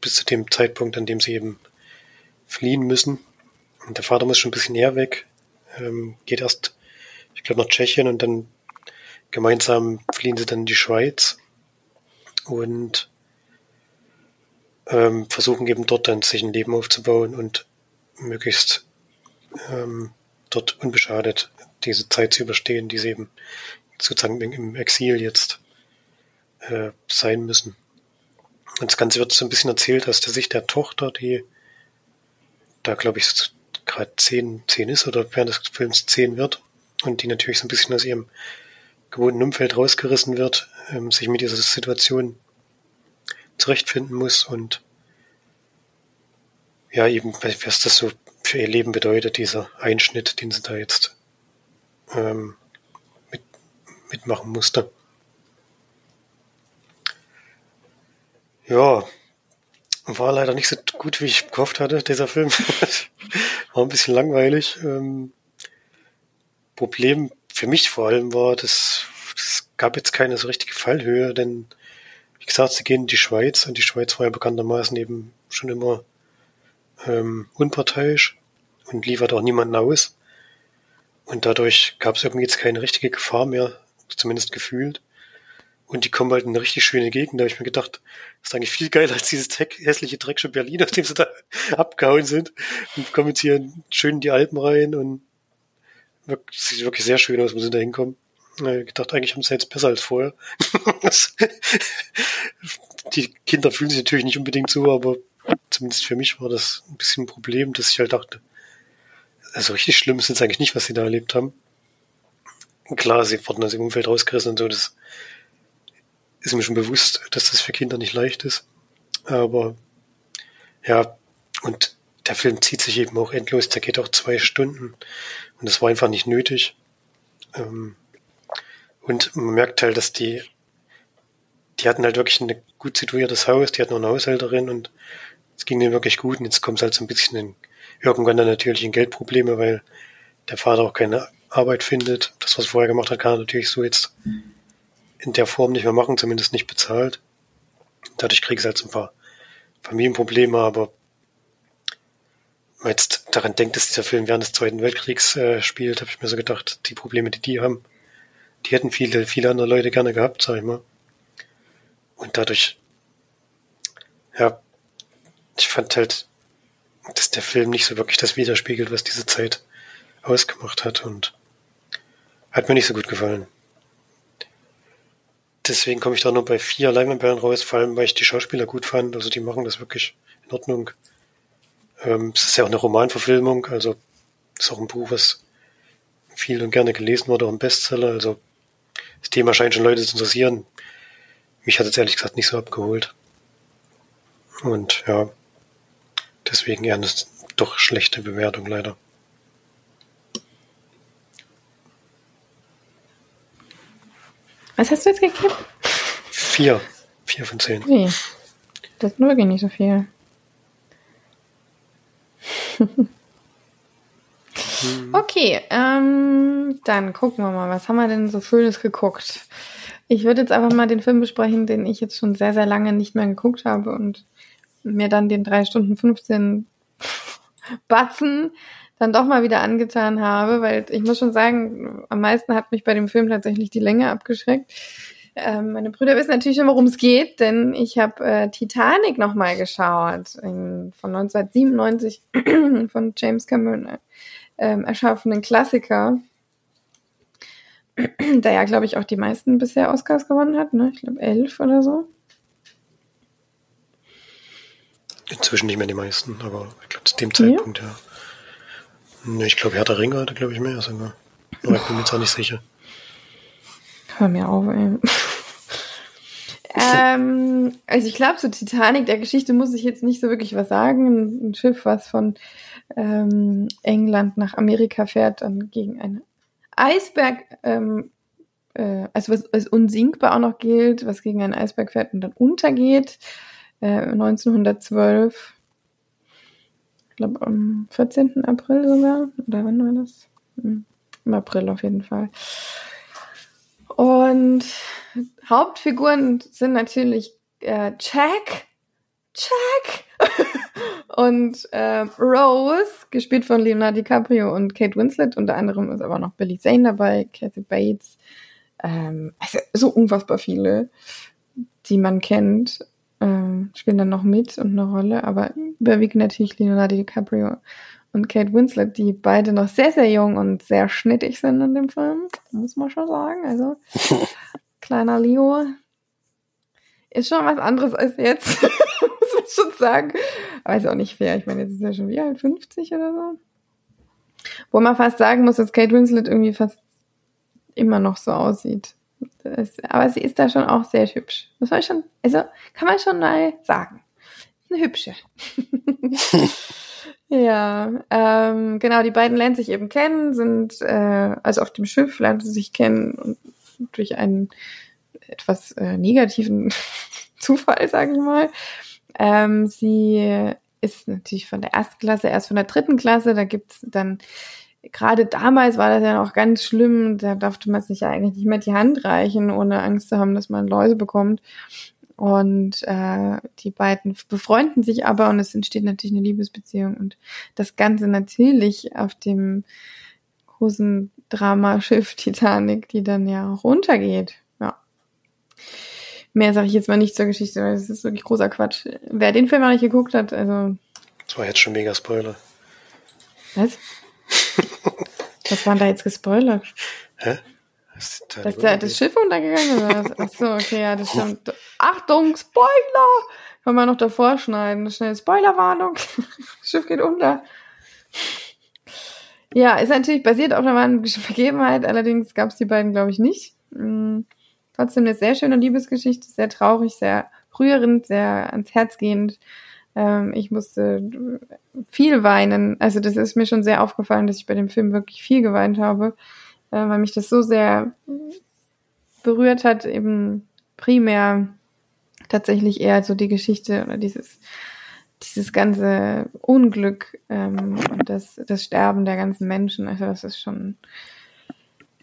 [0.00, 1.58] bis zu dem Zeitpunkt, an dem sie eben
[2.46, 3.18] fliehen müssen.
[3.86, 5.26] Und der Vater muss schon ein bisschen näher weg,
[5.78, 6.76] ähm, geht erst,
[7.34, 8.48] ich glaube, nach Tschechien und dann
[9.30, 11.38] gemeinsam fliehen sie dann in die Schweiz
[12.46, 13.10] und
[14.86, 17.66] ähm, versuchen eben dort dann sich ein Leben aufzubauen und
[18.18, 18.86] möglichst
[19.70, 20.12] ähm,
[20.54, 21.50] dort unbeschadet
[21.84, 23.30] diese Zeit zu überstehen, die sie eben
[24.00, 25.60] sozusagen im Exil jetzt
[26.60, 27.76] äh, sein müssen.
[28.80, 31.44] Und das Ganze wird so ein bisschen erzählt aus der Sicht der Tochter, die
[32.82, 33.52] da, glaube ich,
[33.86, 36.62] gerade zehn, zehn ist oder während des Films zehn wird
[37.02, 38.28] und die natürlich so ein bisschen aus ihrem
[39.10, 42.38] gewohnten Umfeld rausgerissen wird, ähm, sich mit dieser Situation
[43.58, 44.82] zurechtfinden muss und
[46.90, 48.10] ja, eben, was das so
[48.44, 51.16] für ihr Leben bedeutet, dieser Einschnitt, den sie da jetzt
[52.14, 52.56] ähm,
[53.30, 53.42] mit,
[54.10, 54.90] mitmachen musste.
[58.66, 59.04] Ja,
[60.06, 62.50] war leider nicht so gut, wie ich gehofft hatte, dieser Film.
[63.72, 64.76] war ein bisschen langweilig.
[64.82, 65.32] Ähm,
[66.76, 71.66] Problem für mich vor allem war, dass es gab jetzt keine so richtige Fallhöhe, denn
[72.38, 75.70] wie gesagt, sie gehen in die Schweiz und die Schweiz war ja bekanntermaßen eben schon
[75.70, 76.04] immer
[77.06, 78.38] ähm, unparteiisch
[78.86, 80.16] und liefert auch niemanden aus.
[81.24, 85.00] Und dadurch gab es irgendwie jetzt keine richtige Gefahr mehr, zumindest gefühlt.
[85.86, 87.38] Und die kommen halt in eine richtig schöne Gegend.
[87.38, 88.00] Da habe ich mir gedacht,
[88.40, 91.28] das ist eigentlich viel geiler als dieses hässliche Drecksche Berlin, auf dem sie da
[91.76, 92.52] abgehauen sind.
[92.96, 95.22] Und kommen jetzt hier schön in die Alpen rein und
[96.26, 98.16] wirklich, sieht wirklich sehr schön aus, wo sie da hinkommen.
[98.56, 100.32] Ich gedacht, eigentlich haben sie jetzt besser als vorher.
[103.14, 105.16] die Kinder fühlen sich natürlich nicht unbedingt so, aber
[105.70, 108.40] zumindest für mich war das ein bisschen ein Problem, dass ich halt dachte,
[109.52, 111.52] also richtig schlimm ist jetzt eigentlich nicht, was sie da erlebt haben.
[112.96, 114.96] Klar, sie wurden aus dem Umfeld rausgerissen und so, das
[116.40, 118.66] ist mir schon bewusst, dass das für Kinder nicht leicht ist.
[119.24, 119.74] Aber
[120.84, 121.16] ja,
[121.62, 124.94] und der Film zieht sich eben auch endlos, der geht auch zwei Stunden
[125.60, 126.76] und das war einfach nicht nötig.
[127.54, 127.96] Ähm,
[129.00, 130.42] und man merkt halt, dass die,
[131.80, 134.90] die hatten halt wirklich ein gut situiertes Haus, die hatten noch eine Haushälterin und
[135.56, 137.54] es ging denen wirklich gut und jetzt kommt es halt so ein bisschen in,
[138.00, 139.82] irgendwann dann natürlich in Geldprobleme, weil
[140.48, 142.34] der Vater auch keine Arbeit findet.
[142.40, 144.14] Das, was er vorher gemacht hat, kann er natürlich so jetzt
[145.18, 147.20] in der Form nicht mehr machen, zumindest nicht bezahlt.
[148.18, 149.12] Dadurch kriegt es halt so ein paar
[149.82, 150.92] Familienprobleme, aber
[152.84, 156.28] jetzt daran denkt, dass dieser Film während des Zweiten Weltkriegs äh, spielt, habe ich mir
[156.28, 157.82] so gedacht, die Probleme, die die haben,
[158.66, 160.80] die hätten viele, viele andere Leute gerne gehabt, sag ich mal.
[162.16, 162.78] Und dadurch,
[164.38, 164.60] ja,
[165.56, 166.26] ich fand halt,
[167.14, 169.62] dass der Film nicht so wirklich das widerspiegelt, was diese Zeit
[170.22, 171.34] ausgemacht hat und
[172.50, 173.46] hat mir nicht so gut gefallen.
[175.66, 178.66] Deswegen komme ich da nur bei vier Leinwandperlen raus, vor allem weil ich die Schauspieler
[178.66, 179.16] gut fand.
[179.16, 180.14] Also die machen das wirklich
[180.44, 180.90] in Ordnung.
[182.02, 183.96] Ähm, es ist ja auch eine Romanverfilmung, also
[184.58, 185.42] ist auch ein Buch, was
[186.34, 188.08] viel und gerne gelesen wurde, auch ein Bestseller.
[188.08, 188.38] Also
[189.20, 190.66] das Thema scheint schon Leute zu interessieren.
[191.64, 193.14] Mich hat es ehrlich gesagt nicht so abgeholt.
[194.62, 195.30] Und ja,
[196.50, 197.08] deswegen eher eine
[197.56, 198.96] doch schlechte Bewertung leider.
[204.76, 205.56] Was hast du jetzt gekippt?
[206.30, 206.80] Vier.
[207.26, 207.82] Vier von zehn.
[207.86, 208.10] Nee.
[208.98, 210.06] Das ist wirklich nicht so viel.
[215.12, 219.46] okay, ähm, dann gucken wir mal, was haben wir denn so Schönes geguckt?
[220.08, 222.92] Ich würde jetzt einfach mal den Film besprechen, den ich jetzt schon sehr, sehr lange
[222.92, 224.24] nicht mehr geguckt habe und
[224.84, 226.66] mir dann den 3 Stunden 15
[227.88, 228.52] Batzen
[228.98, 232.84] dann doch mal wieder angetan habe, weil ich muss schon sagen, am meisten hat mich
[232.84, 234.72] bei dem Film tatsächlich die Länge abgeschreckt.
[235.36, 239.56] Ähm, meine Brüder wissen natürlich schon, worum es geht, denn ich habe äh, Titanic nochmal
[239.56, 242.22] geschaut, in, von 1997
[242.88, 243.98] von James Cameron äh,
[244.58, 246.20] ähm, erschaffenen Klassiker,
[247.98, 250.92] der ja, glaube ich, auch die meisten bisher Oscars gewonnen hat, ne?
[250.94, 252.06] Ich glaube elf oder so.
[255.30, 257.84] Inzwischen nicht mehr die meisten, aber ich glaube zu dem Zeitpunkt ja.
[259.26, 259.44] ja.
[259.46, 261.14] Ich glaube, Herr der Ringe hatte, glaube ich, mehr sogar.
[261.64, 262.62] Aber ich bin mir jetzt auch nicht sicher.
[264.18, 264.98] Hör mir auf, ey.
[266.74, 270.68] ähm, also ich glaube, zu Titanic, der Geschichte muss ich jetzt nicht so wirklich was
[270.68, 271.48] sagen.
[271.48, 272.34] Ein Schiff, was von
[272.96, 276.22] ähm, England nach Amerika fährt, dann gegen einen
[276.76, 278.10] Eisberg, ähm,
[278.74, 282.32] äh, also was als unsinkbar auch noch gilt, was gegen einen Eisberg fährt und dann
[282.32, 283.18] untergeht.
[283.80, 285.54] Äh, 1912.
[287.10, 288.44] Ich glaube am 14.
[288.44, 289.28] April sogar.
[289.46, 290.28] Oder wann war das?
[290.60, 290.84] Hm,
[291.24, 292.30] Im April auf jeden Fall.
[293.96, 294.64] Und
[295.48, 298.66] Hauptfiguren sind natürlich äh, Jack,
[299.36, 300.04] Jack
[301.16, 305.36] und äh, Rose, gespielt von Leonardo DiCaprio und Kate Winslet.
[305.36, 308.18] Unter anderem ist aber noch Billy Zane dabei, Kathy Bates.
[308.82, 310.90] Ähm, also so unfassbar viele,
[311.86, 312.80] die man kennt,
[313.24, 315.24] äh, spielen dann noch mit und eine Rolle.
[315.24, 317.56] Aber überwiegend natürlich Leonardo DiCaprio
[318.12, 321.88] und Kate Winslet, die beide noch sehr, sehr jung und sehr schnittig sind in dem
[321.88, 323.44] Film, muss man schon sagen.
[323.44, 323.76] Also,
[324.80, 325.64] kleiner Leo
[327.10, 330.12] ist schon was anderes als jetzt, muss man schon sagen.
[330.62, 331.36] Aber ist auch nicht fair.
[331.36, 333.38] Ich meine, jetzt ist er schon wie alt, 50 oder so.
[334.70, 336.78] Wo man fast sagen muss, dass Kate Winslet irgendwie fast
[337.74, 338.94] immer noch so aussieht.
[339.42, 341.50] Das, aber sie ist da schon auch sehr hübsch.
[341.58, 344.02] Muss man schon, also kann man schon mal sagen.
[344.70, 345.14] Eine hübsche.
[347.28, 352.18] Ja, ähm, genau, die beiden lernen sich eben kennen, sind äh, also auf dem Schiff
[352.20, 353.38] lernen sie sich kennen und
[353.92, 354.50] durch einen
[355.26, 356.72] etwas äh, negativen
[357.38, 358.50] Zufall, sage ich mal.
[359.18, 363.80] Ähm, sie ist natürlich von der ersten Klasse, erst von der dritten Klasse, da gibt's
[363.82, 364.18] dann
[364.92, 368.46] gerade damals war das ja noch ganz schlimm, da durfte man sich ja eigentlich nicht
[368.46, 371.40] mehr die Hand reichen, ohne Angst zu haben, dass man Läuse bekommt.
[372.16, 376.96] Und äh, die beiden befreunden sich aber und es entsteht natürlich eine Liebesbeziehung.
[376.96, 377.16] Und
[377.56, 379.64] das Ganze natürlich auf dem
[380.46, 384.34] großen Dramaschiff Titanic, die dann ja auch untergeht.
[384.60, 384.76] Ja.
[386.32, 388.86] Mehr sage ich jetzt mal nicht zur Geschichte, weil das ist wirklich großer Quatsch.
[389.10, 390.76] Wer den Film noch nicht geguckt hat, also.
[391.26, 392.36] Das war jetzt schon mega Spoiler.
[393.56, 393.78] Was?
[395.50, 396.64] Was war da jetzt gespoilert?
[397.16, 397.38] Hä?
[397.94, 400.18] Dass da das Schiff untergegangen ist?
[400.18, 401.52] Achso, okay, ja, das stimmt.
[401.78, 403.28] Achtung, Spoiler!
[403.62, 404.90] Kann man noch davor schneiden.
[404.90, 405.94] Schnell Spoilerwarnung.
[405.94, 407.42] Das Schiff geht unter.
[409.54, 413.18] Ja, ist natürlich basiert auf einer wahren Begebenheit, allerdings gab es die beiden, glaube ich,
[413.18, 413.54] nicht.
[413.70, 414.26] Mhm.
[414.74, 419.38] Trotzdem eine sehr schöne Liebesgeschichte, sehr traurig, sehr rührend, sehr ans Herz gehend.
[419.94, 421.02] Ähm, ich musste
[421.90, 422.80] viel weinen.
[422.80, 425.78] Also das ist mir schon sehr aufgefallen, dass ich bei dem Film wirklich viel geweint
[425.78, 426.14] habe
[426.74, 427.92] äh, weil mich das so sehr
[429.22, 431.48] berührt hat, eben primär
[432.28, 434.40] tatsächlich eher so die Geschichte oder dieses
[435.22, 440.76] dieses ganze Unglück ähm, und das, das Sterben der ganzen Menschen, also das ist schon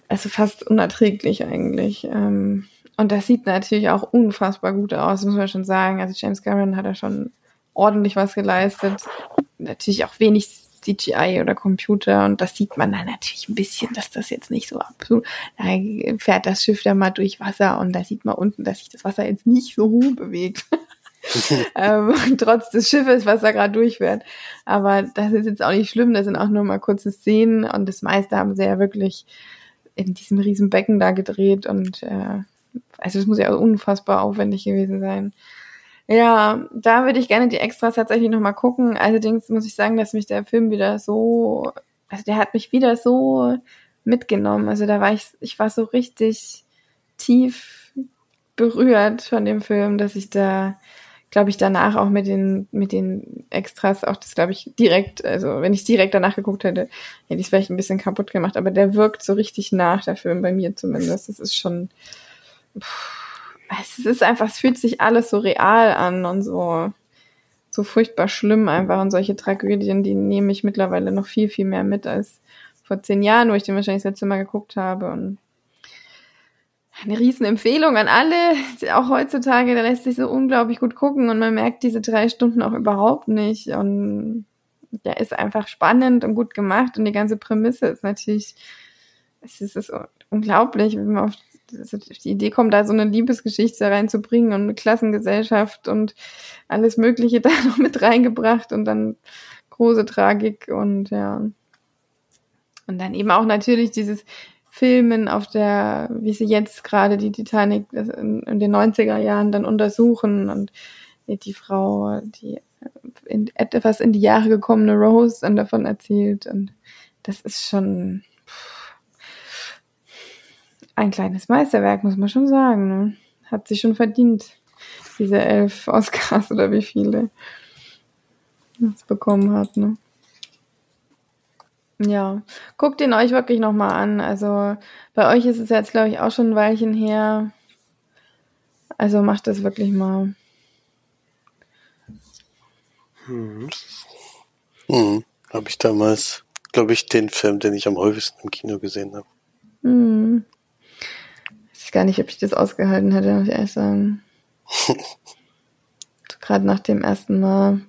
[0.08, 2.06] also fast unerträglich eigentlich.
[2.06, 2.65] Ähm,
[2.97, 6.01] und das sieht natürlich auch unfassbar gut aus, muss man schon sagen.
[6.01, 7.32] Also James Cameron hat da schon
[7.74, 9.04] ordentlich was geleistet.
[9.58, 14.10] Natürlich auch wenig CGI oder Computer und das sieht man dann natürlich ein bisschen, dass
[14.10, 15.26] das jetzt nicht so absolut,
[15.58, 15.66] da
[16.18, 19.04] fährt das Schiff dann mal durch Wasser und da sieht man unten, dass sich das
[19.04, 20.66] Wasser jetzt nicht so hoch bewegt.
[21.76, 24.24] ähm, trotz des Schiffes, was da gerade durchfährt.
[24.66, 27.88] Aber das ist jetzt auch nicht schlimm, das sind auch nur mal kurze Szenen und
[27.88, 29.26] das meiste haben sie ja wirklich
[29.94, 32.40] in diesem riesen Becken da gedreht und äh,
[32.98, 35.34] also es muss ja unfassbar aufwendig gewesen sein.
[36.08, 38.98] Ja, da würde ich gerne die Extras tatsächlich nochmal gucken.
[38.98, 41.72] Allerdings muss ich sagen, dass mich der Film wieder so,
[42.10, 43.58] also der hat mich wieder so
[44.04, 44.68] mitgenommen.
[44.70, 46.66] Also da war ich, ich war so richtig
[47.18, 47.94] tief
[48.56, 50.78] berührt von dem Film, dass ich da,
[51.30, 55.62] glaube ich, danach auch mit den, mit den Extras auch das, glaube ich, direkt, also
[55.62, 56.90] wenn ich direkt danach geguckt hätte,
[57.28, 58.58] hätte ich es vielleicht ein bisschen kaputt gemacht.
[58.58, 61.30] Aber der wirkt so richtig nach, der Film bei mir zumindest.
[61.30, 61.90] Das ist schon,
[62.80, 63.21] pff,
[63.80, 66.92] es ist einfach, es fühlt sich alles so real an und so,
[67.70, 69.02] so furchtbar schlimm einfach.
[69.02, 72.40] Und solche Tragödien, die nehme ich mittlerweile noch viel, viel mehr mit als
[72.84, 75.12] vor zehn Jahren, wo ich den wahrscheinlich das letzte Mal geguckt habe.
[75.12, 75.38] Und
[77.04, 78.36] eine riesen Empfehlung an alle,
[78.94, 82.62] auch heutzutage, da lässt sich so unglaublich gut gucken und man merkt diese drei Stunden
[82.62, 83.70] auch überhaupt nicht.
[83.70, 84.46] Und
[85.06, 88.56] der ist einfach spannend und gut gemacht und die ganze Prämisse ist natürlich,
[89.40, 89.96] es ist, es ist
[90.30, 91.36] unglaublich, wenn man auf
[91.72, 96.16] die Idee kommt, da so eine Liebesgeschichte reinzubringen und eine Klassengesellschaft und
[96.68, 99.16] alles Mögliche da noch mit reingebracht und dann
[99.70, 101.42] große Tragik und ja.
[102.88, 104.26] Und dann eben auch natürlich dieses
[104.70, 109.66] Filmen auf der, wie sie jetzt gerade die Titanic in, in den 90er Jahren dann
[109.66, 110.72] untersuchen und
[111.28, 112.60] die Frau, die
[113.26, 116.74] in, etwas in die Jahre gekommene Rose dann davon erzählt und
[117.24, 118.24] das ist schon
[120.95, 122.88] ein kleines Meisterwerk, muss man schon sagen.
[122.88, 123.17] Ne?
[123.45, 124.58] Hat sich schon verdient,
[125.19, 127.30] diese elf Oscars oder wie viele
[128.93, 129.77] es bekommen hat.
[129.77, 129.97] Ne?
[131.99, 132.41] Ja,
[132.77, 134.21] guckt ihn euch wirklich nochmal an.
[134.21, 134.77] Also
[135.13, 137.51] bei euch ist es jetzt, glaube ich, auch schon ein Weilchen her.
[138.97, 140.34] Also macht das wirklich mal.
[143.25, 143.69] Hm.
[144.88, 145.23] Hm.
[145.54, 149.27] Habe ich damals, glaube ich, den Film, den ich am häufigsten im Kino gesehen habe.
[149.84, 150.45] Hm.
[151.91, 154.23] Weiß gar nicht, ob ich das ausgehalten hätte, muss ich ehrlich sagen.
[156.39, 157.82] Gerade nach dem ersten Mal.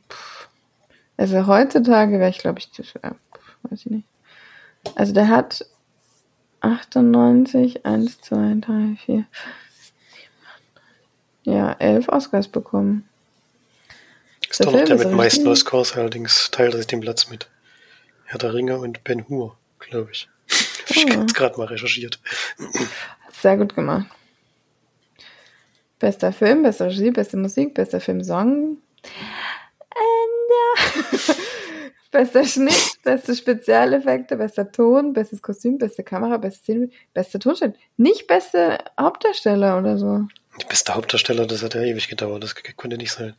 [1.17, 3.15] Also heutzutage wäre ich, glaube ich, zu schwer
[3.63, 4.09] weiß ich nicht.
[4.97, 5.65] Also der hat
[6.63, 9.25] 98, 1, 2, 3, 4,
[11.45, 13.09] ja, 11 Oscars bekommen.
[14.51, 17.49] Ist doch noch der mit meisten Oscars, allerdings teilt er sich den Platz mit
[18.25, 20.29] Herr der Ringer und Ben Hur, glaube ich.
[20.89, 21.27] Habe ich oh.
[21.35, 22.19] gerade mal recherchiert.
[23.43, 24.07] Sehr gut gemacht.
[25.99, 28.79] Bester Film, beste Regie, beste Musik, bester Filmsong.
[29.91, 31.01] And,
[32.13, 37.75] Bester Schnitt, beste Spezialeffekte, bester Ton, bestes Kostüm, beste Kamera, beste Szene, bester Tonschnitt.
[37.97, 40.21] Nicht beste Hauptdarsteller oder so.
[40.61, 42.45] Die beste Hauptdarsteller, das hat ja ewig gedauert.
[42.45, 43.35] Das konnte nicht sein.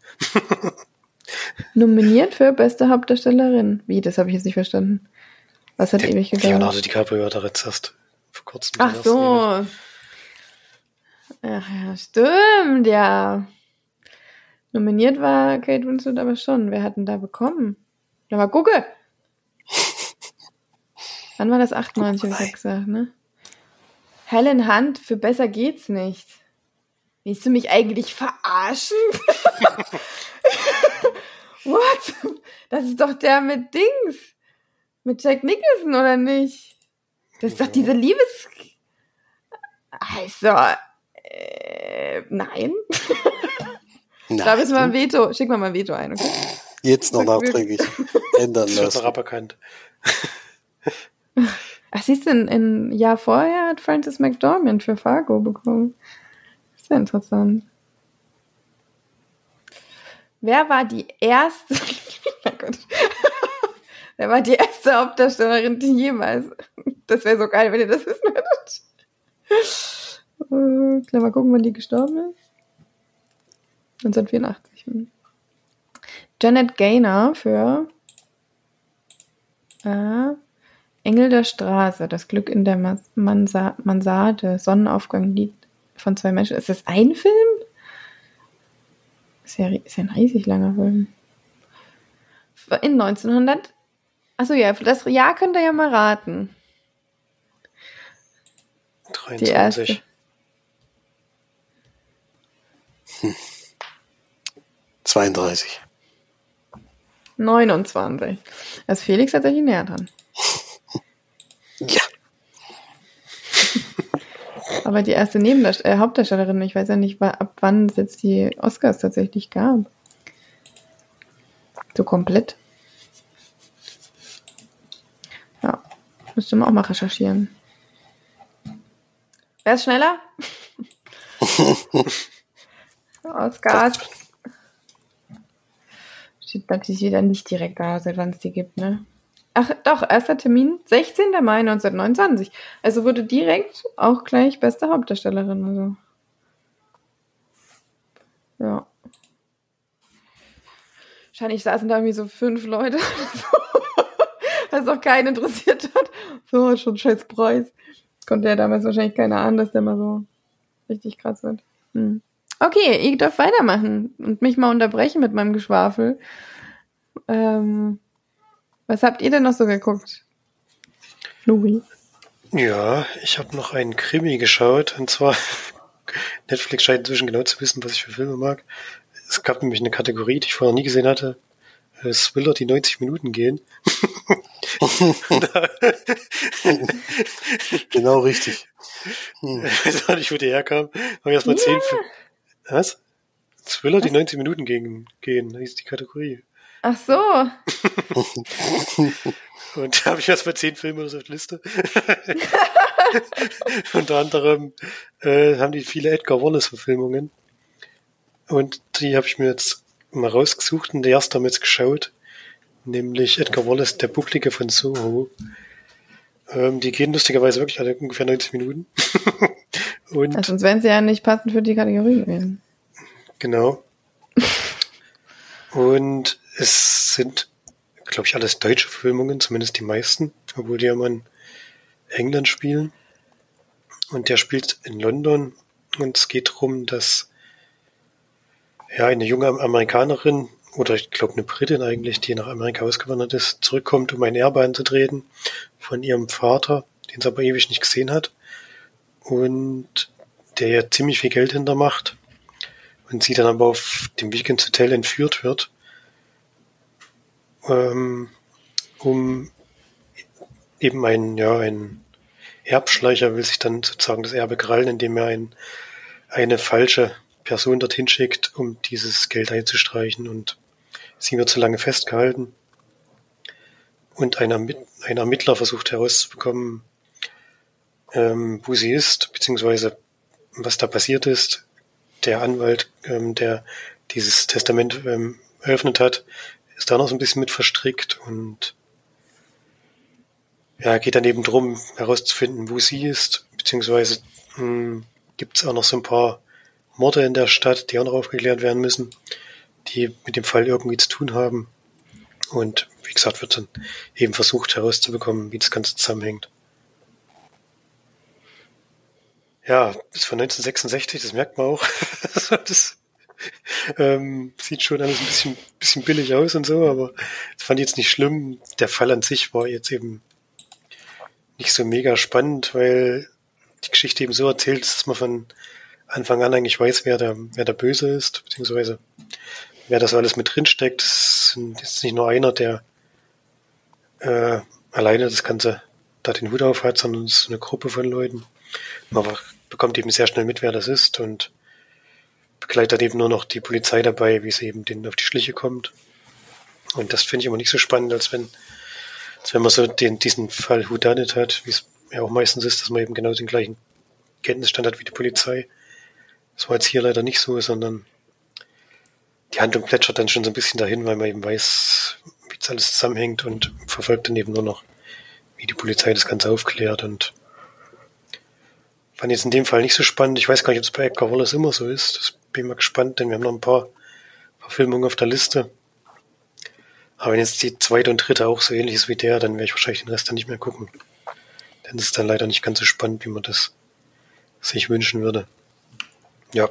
[1.76, 3.84] Nominiert für beste Hauptdarstellerin.
[3.88, 5.08] Wie, das habe ich jetzt nicht verstanden.
[5.78, 6.50] Was hat Der, ewig gedauert?
[6.50, 7.94] Leonardo DiCaprio hat er jetzt erst
[8.32, 8.74] vor kurzem.
[8.80, 9.66] Ach so.
[11.46, 13.46] Ach ja, stimmt, ja.
[14.72, 16.72] Nominiert war Kate Winslet aber schon.
[16.72, 17.76] Wer hat denn da bekommen?
[18.30, 18.86] Ja, mal gucke.
[21.38, 23.12] Wann war das 98, habe ich gesagt, ne?
[24.26, 26.30] Helen Hunt, für besser geht's nicht.
[27.26, 28.96] Willst du mich eigentlich verarschen?
[31.66, 32.14] What?
[32.70, 34.16] Das ist doch der mit Dings.
[35.04, 36.78] Mit Jack Nicholson, oder nicht?
[37.42, 38.48] Das ist doch diese Liebes...
[39.92, 40.56] Also,
[41.24, 42.74] äh, nein.
[44.30, 44.38] nein.
[44.38, 45.34] Da müssen wir ein Veto.
[45.34, 46.30] Schick mal mal ein Veto ein, okay?
[46.84, 47.82] Jetzt noch nachträglich
[48.38, 48.84] ändern lassen.
[48.84, 49.58] Das wird noch aberkannt.
[51.92, 55.96] Ach, siehst du, ein Jahr vorher hat Francis McDormand für Fargo bekommen.
[56.76, 57.64] Sehr interessant.
[60.42, 61.74] Wer war die erste?
[62.46, 62.78] oh Gott.
[64.18, 66.48] Wer war die erste Hauptdarstellerin, die jemals?
[67.08, 68.82] Das wäre so geil, wenn ihr das wissen würdet.
[70.54, 74.06] Äh, mal gucken, wann die gestorben ist.
[74.06, 75.08] 1984.
[76.42, 77.88] Janet Gaynor für
[79.86, 80.34] äh,
[81.04, 82.78] Engel der Straße, das Glück in der
[83.16, 85.54] Mansa Mansarde, Sonnenaufgang, Lied
[85.96, 86.58] von zwei Menschen.
[86.58, 87.34] Ist das ein Film?
[89.46, 91.08] Ist ja, ist ja ein riesig langer Film.
[92.82, 93.74] In 1900.
[94.38, 96.50] Achso, ja, das Jahr könnt ihr ja mal raten.
[99.12, 99.48] 23.
[99.48, 100.04] Die erste.
[103.24, 103.36] Hm.
[105.06, 105.80] 32.
[107.38, 108.38] 29.
[108.86, 110.10] Da ist Felix tatsächlich näher dran.
[111.80, 112.02] Ja.
[114.86, 118.56] Aber die erste Nebendarst äh, Hauptdarstellerin, ich weiß ja nicht, ab wann es jetzt die
[118.60, 119.80] Oscars tatsächlich gab.
[121.97, 122.56] So komplett.
[125.64, 125.84] Ja,
[126.36, 127.54] müsste man auch mal recherchieren.
[129.64, 130.20] Wer ist schneller?
[133.24, 133.93] Oscars
[136.41, 139.03] Steht natürlich wieder nicht direkt da, seit wann es die gibt, ne?
[139.55, 141.32] Ach, doch, erster Termin, 16.
[141.41, 142.51] Mai 1929.
[142.82, 145.95] Also wurde direkt auch gleich beste Hauptdarstellerin, also.
[148.59, 148.86] Ja.
[151.32, 152.97] Wahrscheinlich saßen da irgendwie so fünf Leute,
[154.71, 156.11] was auch keinen interessiert hat.
[156.51, 157.74] So, schon scheiß Preis.
[158.28, 160.24] Konnte ja damals wahrscheinlich keiner ahnen, dass der mal so
[160.88, 161.61] richtig krass wird.
[161.93, 162.21] Hm.
[162.64, 166.18] Okay, ich darf weitermachen und mich mal unterbrechen mit meinem Geschwafel.
[167.28, 167.99] Ähm,
[168.88, 170.24] was habt ihr denn noch so geguckt?
[171.43, 171.82] Louis?
[172.51, 175.36] Ja, ich habe noch einen Krimi geschaut und zwar
[176.49, 178.64] Netflix scheint inzwischen genau zu wissen, was ich für Filme mag.
[179.28, 181.38] Es gab nämlich eine Kategorie, die ich vorher nie gesehen hatte.
[182.11, 183.61] Thriller, die 90 Minuten gehen.
[187.89, 188.68] genau richtig.
[189.39, 189.66] Hm.
[189.66, 190.89] Ich weiß auch nicht, wo die herkam.
[190.93, 191.66] Haben wir erstmal yeah.
[191.66, 191.82] zehn.
[192.70, 192.99] Was?
[193.66, 196.43] Thriller, die 90 Minuten gehen, gehen, hieß die Kategorie.
[196.82, 197.14] Ach so.
[199.76, 201.61] Und da habe ich erstmal zehn Filme auf der Liste.
[203.93, 204.74] Unter anderem
[205.22, 207.32] äh, haben die viele Edgar Wallace-Verfilmungen.
[208.49, 212.11] Und die habe ich mir jetzt mal rausgesucht und der erste haben wir jetzt geschaut.
[212.86, 215.30] Nämlich Edgar Wallace, der Bucklige von Soho.
[216.50, 218.86] Ähm, die gehen lustigerweise wirklich alle ungefähr 90 Minuten.
[220.12, 222.62] und also sonst wären sie ja nicht passend für die Kategorie gewesen.
[223.39, 223.84] Genau.
[225.72, 227.50] und es sind,
[228.06, 231.24] glaube ich, alles deutsche Filmungen, zumindest die meisten, obwohl die ja mal in
[232.10, 232.94] England spielen.
[234.12, 235.54] Und der spielt in London
[235.98, 237.30] und es geht darum, dass
[238.96, 243.64] ja eine junge Amerikanerin oder ich glaube eine Britin eigentlich, die nach Amerika ausgewandert ist,
[243.64, 245.24] zurückkommt, um ein Erbe anzutreten
[245.84, 248.32] von ihrem Vater, den sie aber ewig nicht gesehen hat
[249.22, 250.12] und
[250.60, 252.16] der ja ziemlich viel Geld hintermacht
[253.12, 255.72] und sie dann aber auf dem Weg ins Hotel entführt wird,
[257.68, 258.30] ähm,
[259.00, 259.52] um
[260.80, 262.04] eben ein, ja, ein
[262.66, 265.54] Erbschleicher will sich dann sozusagen das Erbe krallen, indem er ein,
[266.30, 270.58] eine falsche Person dorthin schickt, um dieses Geld einzustreichen und
[271.20, 272.54] sie wird zu lange festgehalten.
[274.16, 276.82] Und ein, ein Ermittler versucht herauszubekommen,
[278.14, 279.97] ähm, wo sie ist, beziehungsweise
[280.55, 281.66] was da passiert ist.
[282.26, 283.66] Der Anwalt, ähm, der
[284.11, 286.24] dieses Testament ähm, eröffnet hat,
[286.78, 288.76] ist da noch so ein bisschen mit verstrickt und
[290.80, 294.20] ja, geht dann eben drum, herauszufinden, wo sie ist, beziehungsweise
[294.55, 295.05] hm,
[295.38, 296.41] gibt es auch noch so ein paar
[296.95, 299.09] Morde in der Stadt, die auch noch aufgeklärt werden müssen,
[299.88, 301.68] die mit dem Fall irgendwie zu tun haben.
[302.51, 303.68] Und wie gesagt, wird dann
[304.16, 306.49] eben versucht herauszubekommen, wie das Ganze zusammenhängt.
[309.66, 311.84] Ja, ist von 1966, das merkt man auch.
[312.66, 312.97] das
[313.97, 317.14] ähm, sieht schon alles ein bisschen, bisschen billig aus und so, aber
[317.58, 318.60] das fand ich jetzt nicht schlimm.
[318.80, 320.22] Der Fall an sich war jetzt eben
[321.58, 323.30] nicht so mega spannend, weil
[323.86, 325.45] die Geschichte eben so erzählt ist, dass man von
[326.08, 328.99] Anfang an eigentlich weiß, wer der, wer der Böse ist, beziehungsweise
[329.88, 331.01] wer das alles mit drin steckt.
[331.01, 332.84] Es ist nicht nur einer, der
[334.24, 334.61] äh,
[334.91, 335.82] alleine das Ganze
[336.24, 338.45] da den Hut auf hat, sondern es ist eine Gruppe von Leuten.
[339.09, 339.26] Man
[339.69, 341.51] bekommt eben sehr schnell mit, wer das ist und
[342.59, 345.91] begleitet eben nur noch die Polizei dabei, wie es eben denen auf die Schliche kommt.
[346.95, 348.49] Und das finde ich immer nicht so spannend, als wenn
[349.43, 352.82] also wenn man so den, diesen Fall Whodunit hat, wie es ja auch meistens ist,
[352.82, 353.76] dass man eben genau den gleichen
[354.41, 355.67] Kenntnisstand hat wie die Polizei.
[356.55, 358.05] Das war jetzt hier leider nicht so, sondern
[359.53, 362.17] die Handlung plätschert dann schon so ein bisschen dahin, weil man eben weiß,
[362.64, 364.84] es alles zusammenhängt und verfolgt dann eben nur noch,
[365.57, 367.34] wie die Polizei das Ganze aufklärt und
[369.16, 370.39] fand jetzt in dem Fall nicht so spannend.
[370.39, 372.18] Ich weiß gar nicht, ob es bei Edgar Wallace immer so ist.
[372.18, 373.88] Das bin ich mal gespannt, denn wir haben noch ein paar
[374.59, 375.70] Verfilmungen auf der Liste.
[377.18, 379.66] Aber wenn jetzt die zweite und dritte auch so ähnlich ist wie der, dann werde
[379.66, 380.89] ich wahrscheinlich den Rest dann nicht mehr gucken.
[381.86, 383.74] Denn das ist dann leider nicht ganz so spannend, wie man das
[384.59, 385.47] sich wünschen würde.
[386.53, 386.70] Ja,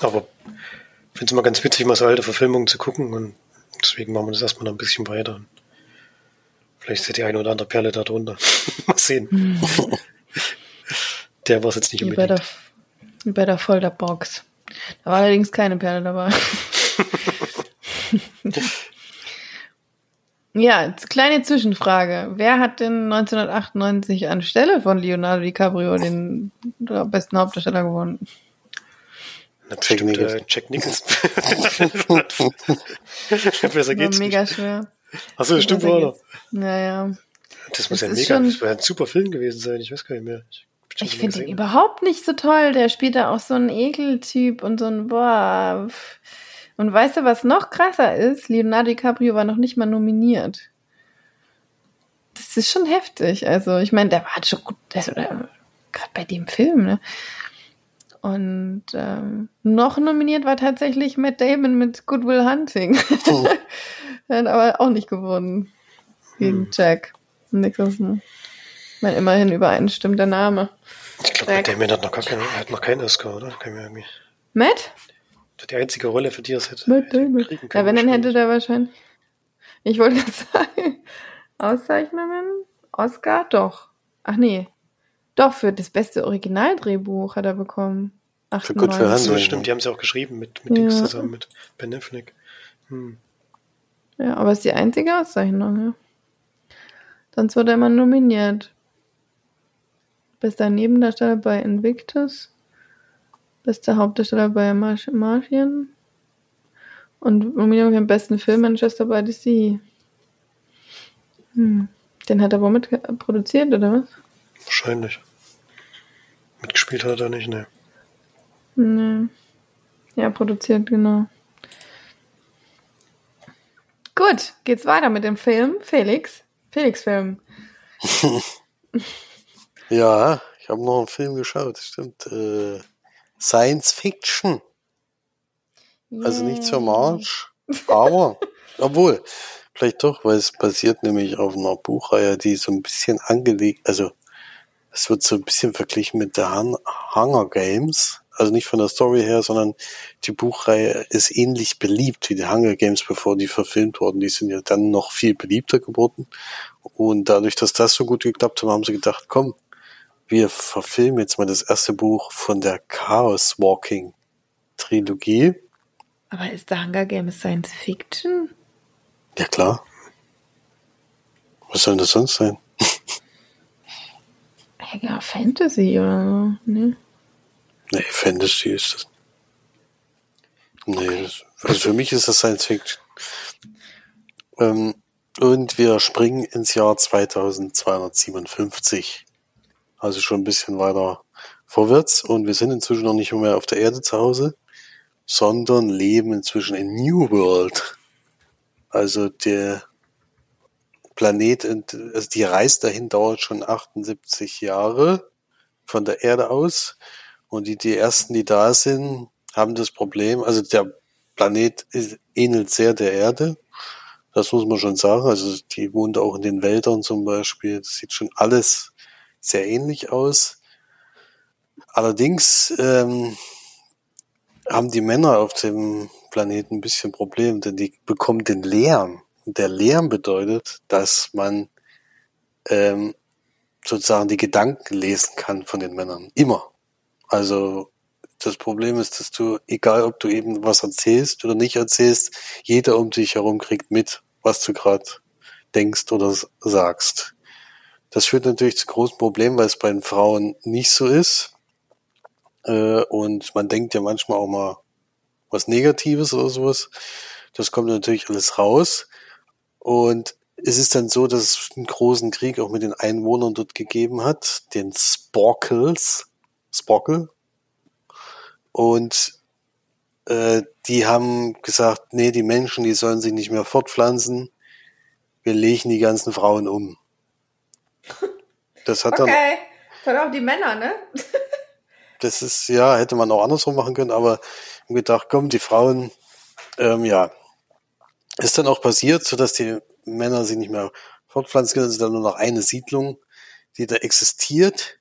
[0.00, 3.34] aber ich finde es immer ganz witzig, mal so alte Verfilmungen zu gucken und
[3.82, 5.40] deswegen machen wir das erstmal noch ein bisschen weiter.
[6.78, 8.36] Vielleicht ist ja die eine oder andere Perle da drunter.
[8.86, 9.58] mal sehen.
[11.48, 12.28] der war es jetzt nicht wie unbedingt.
[12.28, 12.44] Bei der,
[13.24, 14.44] wie bei der Folterbox.
[15.04, 16.30] Da war allerdings keine Perle dabei.
[20.58, 22.32] Ja, kleine Zwischenfrage.
[22.36, 28.20] Wer hat denn 1998 anstelle von Leonardo DiCaprio den besten Hauptdarsteller gewonnen?
[29.82, 30.40] Jack Nicholson.
[30.48, 31.08] Jack Nicholson.
[33.28, 34.54] Besser geht's mega nicht.
[34.54, 34.92] schwer.
[35.36, 36.16] Achso, das stimmt wohl noch.
[36.50, 37.16] Naja.
[37.74, 40.14] Das muss das ja mega, das wäre ein super Film gewesen sein, ich weiß gar
[40.14, 40.42] nicht mehr.
[40.50, 40.66] Ich,
[41.02, 42.72] ich finde ihn überhaupt nicht so toll.
[42.72, 45.88] Der spielt da auch so einen Ekeltyp und so ein, boah,
[46.76, 48.48] und weißt du, was noch krasser ist?
[48.48, 50.70] Leonardo DiCaprio war noch nicht mal nominiert.
[52.34, 53.48] Das ist schon heftig.
[53.48, 57.00] Also, ich meine, der war schon gut, also, gerade bei dem Film, ne?
[58.26, 62.98] Und ähm, noch nominiert war tatsächlich Matt Damon mit Goodwill Hunting.
[63.28, 63.46] Oh.
[64.26, 65.72] er hat aber auch nicht gewonnen.
[66.40, 66.70] Gegen hm.
[66.72, 67.12] Jack
[67.52, 68.20] Nicholson.
[68.96, 70.70] Ich meine, immerhin übereinstimmt der Name.
[71.22, 73.56] Ich glaube, Matt Damon hat noch, gar keine, hat noch keinen Oscar, oder?
[74.54, 74.92] Matt?
[75.70, 77.70] Die einzige Rolle, für die er es hätte, hätte kriegen können.
[77.74, 78.90] Ja, wenn, dann hätte der wahrscheinlich.
[79.84, 81.04] Ich wollte gerade sagen,
[81.58, 83.90] Auszeichnungen, Oscar, doch.
[84.24, 84.66] Ach nee.
[85.36, 88.15] Doch, für das beste Originaldrehbuch hat er bekommen.
[88.60, 90.82] Für gut für So, stimmt, die haben sie auch geschrieben mit, mit ja.
[90.82, 92.32] Dings zusammen, mit Ben Affleck.
[92.88, 93.16] Hm.
[94.18, 95.94] Ja, aber es ist die einzige Auszeichnung, ja.
[97.34, 98.72] Sonst wurde er immer nominiert.
[100.40, 102.50] Bester Nebendarsteller bei Invictus.
[103.62, 105.88] Bester Hauptdarsteller bei March Martian.
[107.18, 109.80] Und Nominierung für den besten Film Manchester by the Sea.
[111.54, 111.88] Hm.
[112.28, 112.88] Den hat er womit
[113.18, 114.08] produziert, oder was?
[114.64, 115.20] Wahrscheinlich.
[116.62, 117.66] Mitgespielt hat er nicht, ne.
[118.76, 119.28] Nee.
[120.14, 121.26] Ja, produziert, genau.
[124.14, 125.76] Gut, geht's weiter mit dem Film.
[125.80, 126.42] Felix.
[126.70, 127.40] Felix-Film.
[129.90, 132.26] ja, ich habe noch einen Film geschaut, stimmt.
[132.26, 132.80] Äh,
[133.40, 134.60] Science Fiction.
[136.10, 136.24] Yeah.
[136.24, 137.48] Also nicht zur March,
[137.88, 138.38] aber,
[138.78, 139.22] obwohl,
[139.74, 144.12] vielleicht doch, weil es basiert nämlich auf einer Buchreihe, die so ein bisschen angelegt, also
[144.92, 146.56] es wird so ein bisschen verglichen mit der
[147.14, 148.22] Hunger Games.
[148.36, 149.74] Also nicht von der Story her, sondern
[150.24, 154.20] die Buchreihe ist ähnlich beliebt wie die Hunger Games, bevor die verfilmt wurden.
[154.20, 156.26] Die sind ja dann noch viel beliebter geworden.
[156.82, 159.54] Und dadurch, dass das so gut geklappt hat, haben sie gedacht, komm,
[160.28, 164.12] wir verfilmen jetzt mal das erste Buch von der Chaos Walking
[164.76, 165.54] Trilogie.
[166.28, 168.50] Aber ist der Hunger Games Science Fiction?
[169.38, 169.84] Ja, klar.
[171.70, 172.58] Was soll das sonst sein?
[175.02, 176.96] Ja, Fantasy oder so, ne?
[177.92, 179.06] Nee, Fantasy ist das.
[180.86, 183.02] Nee, das, also für mich ist das Science Fiction.
[184.58, 184.94] Ähm,
[185.40, 189.26] und wir springen ins Jahr 2257.
[189.98, 191.22] Also schon ein bisschen weiter
[191.66, 192.24] vorwärts.
[192.24, 194.56] Und wir sind inzwischen noch nicht mehr auf der Erde zu Hause,
[195.26, 197.98] sondern leben inzwischen in New World.
[198.88, 199.82] Also der
[201.16, 205.30] Planet, also die Reise dahin dauert schon 78 Jahre
[205.84, 206.98] von der Erde aus.
[207.48, 210.92] Und die, die ersten, die da sind, haben das Problem, also der
[211.36, 213.56] Planet ist, ähnelt sehr der Erde.
[214.34, 215.26] Das muss man schon sagen.
[215.26, 217.78] Also die wohnt auch in den Wäldern zum Beispiel.
[217.78, 218.92] Das sieht schon alles
[219.40, 220.60] sehr ähnlich aus.
[221.88, 223.36] Allerdings ähm,
[224.68, 229.22] haben die Männer auf dem Planeten ein bisschen Problem, denn die bekommen den Lärm.
[229.44, 231.68] Und der Lärm bedeutet, dass man
[232.68, 233.14] ähm,
[233.84, 236.30] sozusagen die Gedanken lesen kann von den Männern.
[236.34, 236.70] Immer.
[237.28, 237.90] Also
[238.38, 242.32] das Problem ist, dass du, egal ob du eben was erzählst oder nicht erzählst,
[242.64, 245.04] jeder um dich herum kriegt mit, was du gerade
[245.74, 247.34] denkst oder sagst.
[248.10, 251.54] Das führt natürlich zu großen Problemen, weil es bei den Frauen nicht so ist.
[252.64, 254.76] Äh, und man denkt ja manchmal auch mal
[255.50, 256.90] was Negatives oder sowas.
[257.54, 259.08] Das kommt natürlich alles raus.
[259.78, 263.74] Und es ist dann so, dass es einen großen Krieg auch mit den Einwohnern dort
[263.74, 266.26] gegeben hat, den Sporkles.
[266.72, 267.28] Spockle.
[268.72, 269.32] Und
[270.26, 274.50] äh, die haben gesagt, nee, die Menschen, die sollen sich nicht mehr fortpflanzen.
[275.42, 276.98] Wir legen die ganzen Frauen um.
[278.84, 279.24] Das hat okay.
[279.24, 279.28] dann.
[279.28, 279.58] Okay,
[280.04, 280.94] dann auch die Männer, ne?
[282.20, 284.40] das ist, ja, hätte man auch andersrum machen können, aber
[284.88, 286.10] ich gedacht, komm, die Frauen,
[286.78, 287.30] ähm, ja.
[288.38, 290.92] Ist dann auch passiert, so dass die Männer sich nicht mehr
[291.26, 291.86] fortpflanzen können.
[291.86, 293.18] Es ist dann nur noch eine Siedlung,
[293.78, 294.98] die da existiert.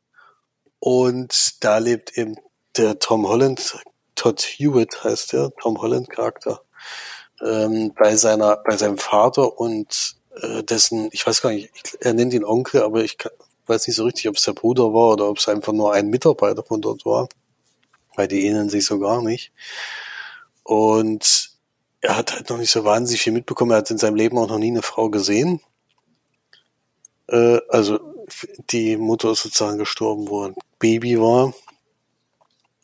[0.86, 2.36] Und da lebt eben
[2.77, 3.75] der Tom Holland,
[4.13, 6.61] Todd Hewitt heißt der, Tom Holland Charakter,
[7.41, 11.71] ähm, bei seiner, bei seinem Vater und äh, dessen, ich weiß gar nicht,
[12.01, 13.31] er nennt ihn Onkel, aber ich kann,
[13.65, 16.11] weiß nicht so richtig, ob es der Bruder war oder ob es einfach nur ein
[16.11, 17.29] Mitarbeiter von dort war,
[18.13, 19.53] weil die ähneln sich so gar nicht.
[20.61, 21.49] Und
[22.01, 23.71] er hat halt noch nicht so wahnsinnig viel mitbekommen.
[23.71, 25.61] Er hat in seinem Leben auch noch nie eine Frau gesehen.
[27.25, 27.99] Äh, also
[28.69, 30.53] die Mutter ist sozusagen gestorben, wo er
[30.86, 31.51] Baby war.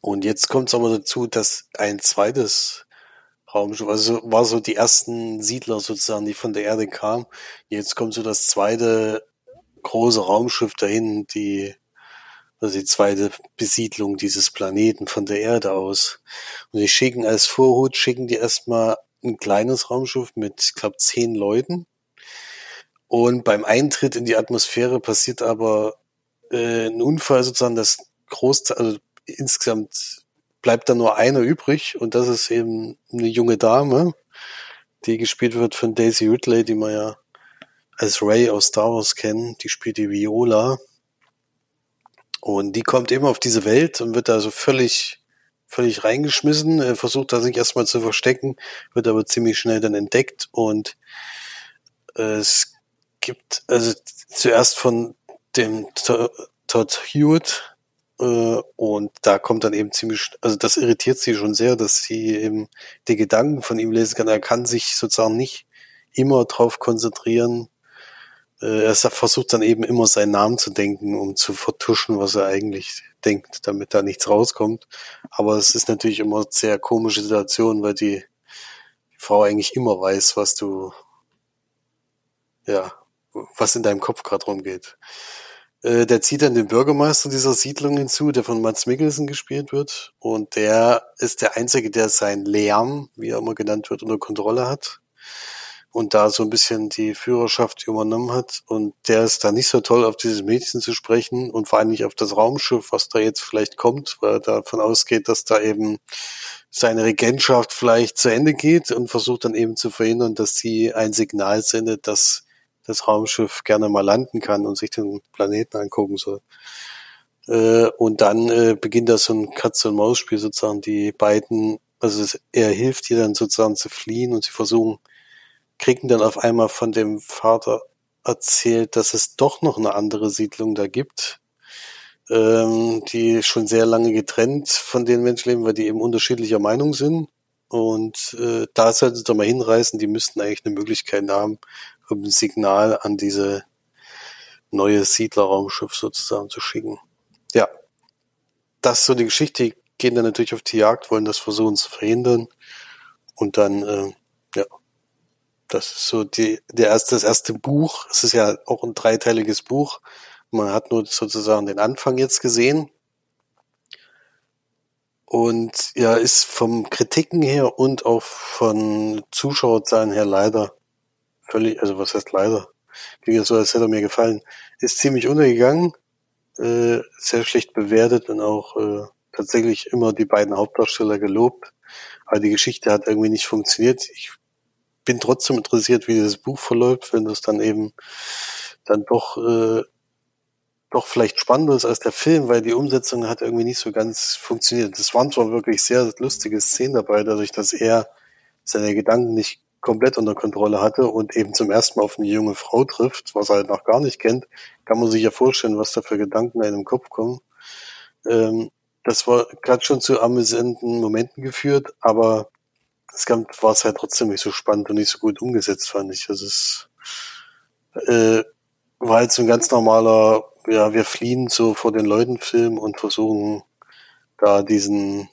[0.02, 2.88] Und jetzt kommt es aber dazu, dass ein zweites
[3.54, 7.28] Raumschiff, also war so die ersten Siedler sozusagen, die von der Erde kamen.
[7.70, 9.24] Jetzt kommt so das zweite
[9.84, 11.76] große Raumschiff dahin, die,
[12.60, 16.22] also die zweite Besiedlung dieses Planeten von der Erde aus.
[16.72, 21.36] Und die schicken als Vorhut, schicken die erstmal ein kleines Raumschiff mit, ich glaube, zehn
[21.36, 21.86] Leuten.
[23.08, 26.01] Und beim Eintritt in die Atmosphäre passiert aber
[26.52, 27.98] äh, ein Unfall sozusagen, das
[28.30, 30.24] Großteil, also insgesamt
[30.62, 34.14] bleibt da nur einer übrig und das ist eben eine junge Dame,
[35.06, 37.18] die gespielt wird von Daisy Ridley, die man ja
[37.98, 39.56] als Ray aus Star Wars kennen.
[39.62, 40.80] Die spielt die Viola.
[42.40, 45.22] Und die kommt eben auf diese Welt und wird da so völlig,
[45.68, 48.56] völlig reingeschmissen, versucht da sich erstmal zu verstecken,
[48.94, 50.98] wird aber ziemlich schnell dann entdeckt und
[52.16, 52.74] äh, es
[53.20, 53.94] gibt, also
[54.28, 55.14] zuerst von
[55.56, 55.88] dem
[56.68, 57.72] Todd Hewitt,
[58.22, 62.38] äh, und da kommt dann eben ziemlich, also das irritiert sie schon sehr, dass sie
[62.38, 62.70] eben
[63.08, 64.28] die Gedanken von ihm lesen kann.
[64.28, 65.66] Er kann sich sozusagen nicht
[66.14, 67.70] immer drauf konzentrieren.
[68.62, 72.46] Äh, er versucht dann eben immer seinen Namen zu denken, um zu vertuschen, was er
[72.46, 74.88] eigentlich denkt, damit da nichts rauskommt.
[75.32, 78.24] Aber es ist natürlich immer sehr komische Situation, weil die
[79.18, 80.94] Frau eigentlich immer weiß, was du,
[82.68, 82.94] ja,
[83.58, 84.98] was in deinem Kopf gerade rumgeht.
[85.84, 90.14] Äh, der zieht dann den Bürgermeister dieser Siedlung hinzu, der von Mats Mikkelsen gespielt wird.
[90.20, 94.68] Und der ist der Einzige, der seinen Lärm, wie er immer genannt wird, unter Kontrolle
[94.68, 95.00] hat.
[95.94, 98.64] Und da so ein bisschen die Führerschaft übernommen hat.
[98.68, 101.90] Und der ist da nicht so toll, auf dieses Mädchen zu sprechen und vor allem
[101.90, 105.60] nicht auf das Raumschiff, was da jetzt vielleicht kommt, weil er davon ausgeht, dass da
[105.60, 105.98] eben
[106.70, 111.12] seine Regentschaft vielleicht zu Ende geht und versucht dann eben zu verhindern, dass sie ein
[111.12, 112.46] Signal sendet, dass
[112.86, 116.42] das Raumschiff gerne mal landen kann und sich den Planeten angucken soll.
[117.48, 120.82] Äh, und dann äh, beginnt da so ein Katz-und-Maus-Spiel sozusagen.
[120.82, 125.00] Die beiden, also es, er hilft ihr dann sozusagen zu fliehen und sie versuchen,
[125.80, 127.82] kriegen dann auf einmal von dem Vater
[128.24, 131.40] erzählt, dass es doch noch eine andere Siedlung da gibt,
[132.30, 136.94] ähm, die schon sehr lange getrennt von den Menschen leben, weil die eben unterschiedlicher Meinung
[136.94, 137.30] sind.
[137.68, 141.58] Und äh, da sollten sie doch mal hinreißen, die müssten eigentlich eine Möglichkeit haben,
[142.26, 143.64] Signal an diese
[144.72, 147.00] neue Siedlerraumschiff sozusagen zu schicken.
[147.54, 147.68] Ja,
[148.82, 149.64] das ist so die Geschichte.
[149.64, 152.48] Die gehen dann natürlich auf die Jagd, wollen das versuchen zu verhindern.
[153.36, 154.14] Und dann, äh,
[154.56, 154.66] ja,
[155.68, 158.08] das ist so die, der erste, das erste Buch.
[158.10, 160.02] Es ist ja auch ein dreiteiliges Buch.
[160.50, 162.90] Man hat nur sozusagen den Anfang jetzt gesehen.
[165.26, 170.74] Und ja, ist vom Kritiken her und auch von Zuschauerzahlen her leider
[171.52, 172.70] völlig, also was heißt leider,
[173.22, 174.42] klingt so, als hätte er mir gefallen,
[174.80, 175.94] ist ziemlich untergegangen,
[176.58, 181.74] äh, sehr schlecht bewertet und auch äh, tatsächlich immer die beiden Hauptdarsteller gelobt.
[182.26, 184.10] Aber die Geschichte hat irgendwie nicht funktioniert.
[184.14, 184.32] Ich
[185.06, 187.94] bin trotzdem interessiert, wie dieses Buch verläuft, wenn das dann eben
[188.86, 189.84] dann doch äh,
[190.92, 194.36] doch vielleicht spannender ist als der Film, weil die Umsetzung hat irgendwie nicht so ganz
[194.36, 195.00] funktioniert.
[195.00, 198.10] Es waren zwar wirklich sehr lustige Szenen dabei, dadurch, dass er
[198.66, 202.56] seine Gedanken nicht komplett unter Kontrolle hatte und eben zum ersten Mal auf eine junge
[202.56, 204.48] Frau trifft, was er halt noch gar nicht kennt,
[204.86, 207.40] kann man sich ja vorstellen, was da für Gedanken in den Kopf kommen.
[208.28, 208.70] Ähm,
[209.04, 212.50] das war gerade schon zu amüsanten Momenten geführt, aber
[213.14, 216.30] es war es halt trotzdem nicht so spannend und nicht so gut umgesetzt, fand ich.
[216.30, 216.90] Also es
[218.08, 218.44] äh,
[219.00, 223.00] war halt so ein ganz normaler, ja, wir fliehen so vor den Leuten Film und
[223.00, 223.64] versuchen
[224.38, 225.30] da diesen,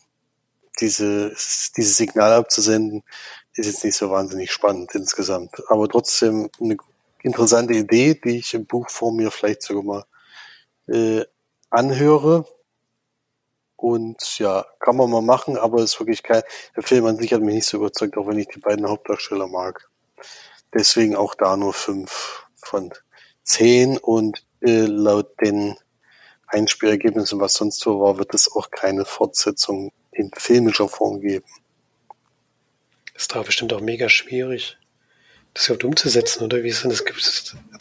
[0.80, 1.34] diese,
[1.76, 3.04] dieses Signal abzusenden,
[3.58, 5.62] ist jetzt nicht so wahnsinnig spannend insgesamt.
[5.68, 6.76] Aber trotzdem eine
[7.22, 10.04] interessante Idee, die ich im Buch vor mir vielleicht sogar mal
[10.86, 11.24] äh,
[11.70, 12.46] anhöre.
[13.76, 16.42] Und ja, kann man mal machen, aber ist wirklich kein,
[16.74, 19.46] der Film an sich hat mich nicht so überzeugt, auch wenn ich die beiden Hauptdarsteller
[19.46, 19.88] mag.
[20.74, 22.92] Deswegen auch da nur fünf von
[23.44, 25.76] zehn und äh, laut den
[26.48, 31.46] Einspielergebnissen, was sonst so war, wird es auch keine Fortsetzung in filmischer Form geben.
[33.18, 34.78] Ist da bestimmt auch mega schwierig,
[35.52, 37.04] das überhaupt umzusetzen, oder wie ist denn das?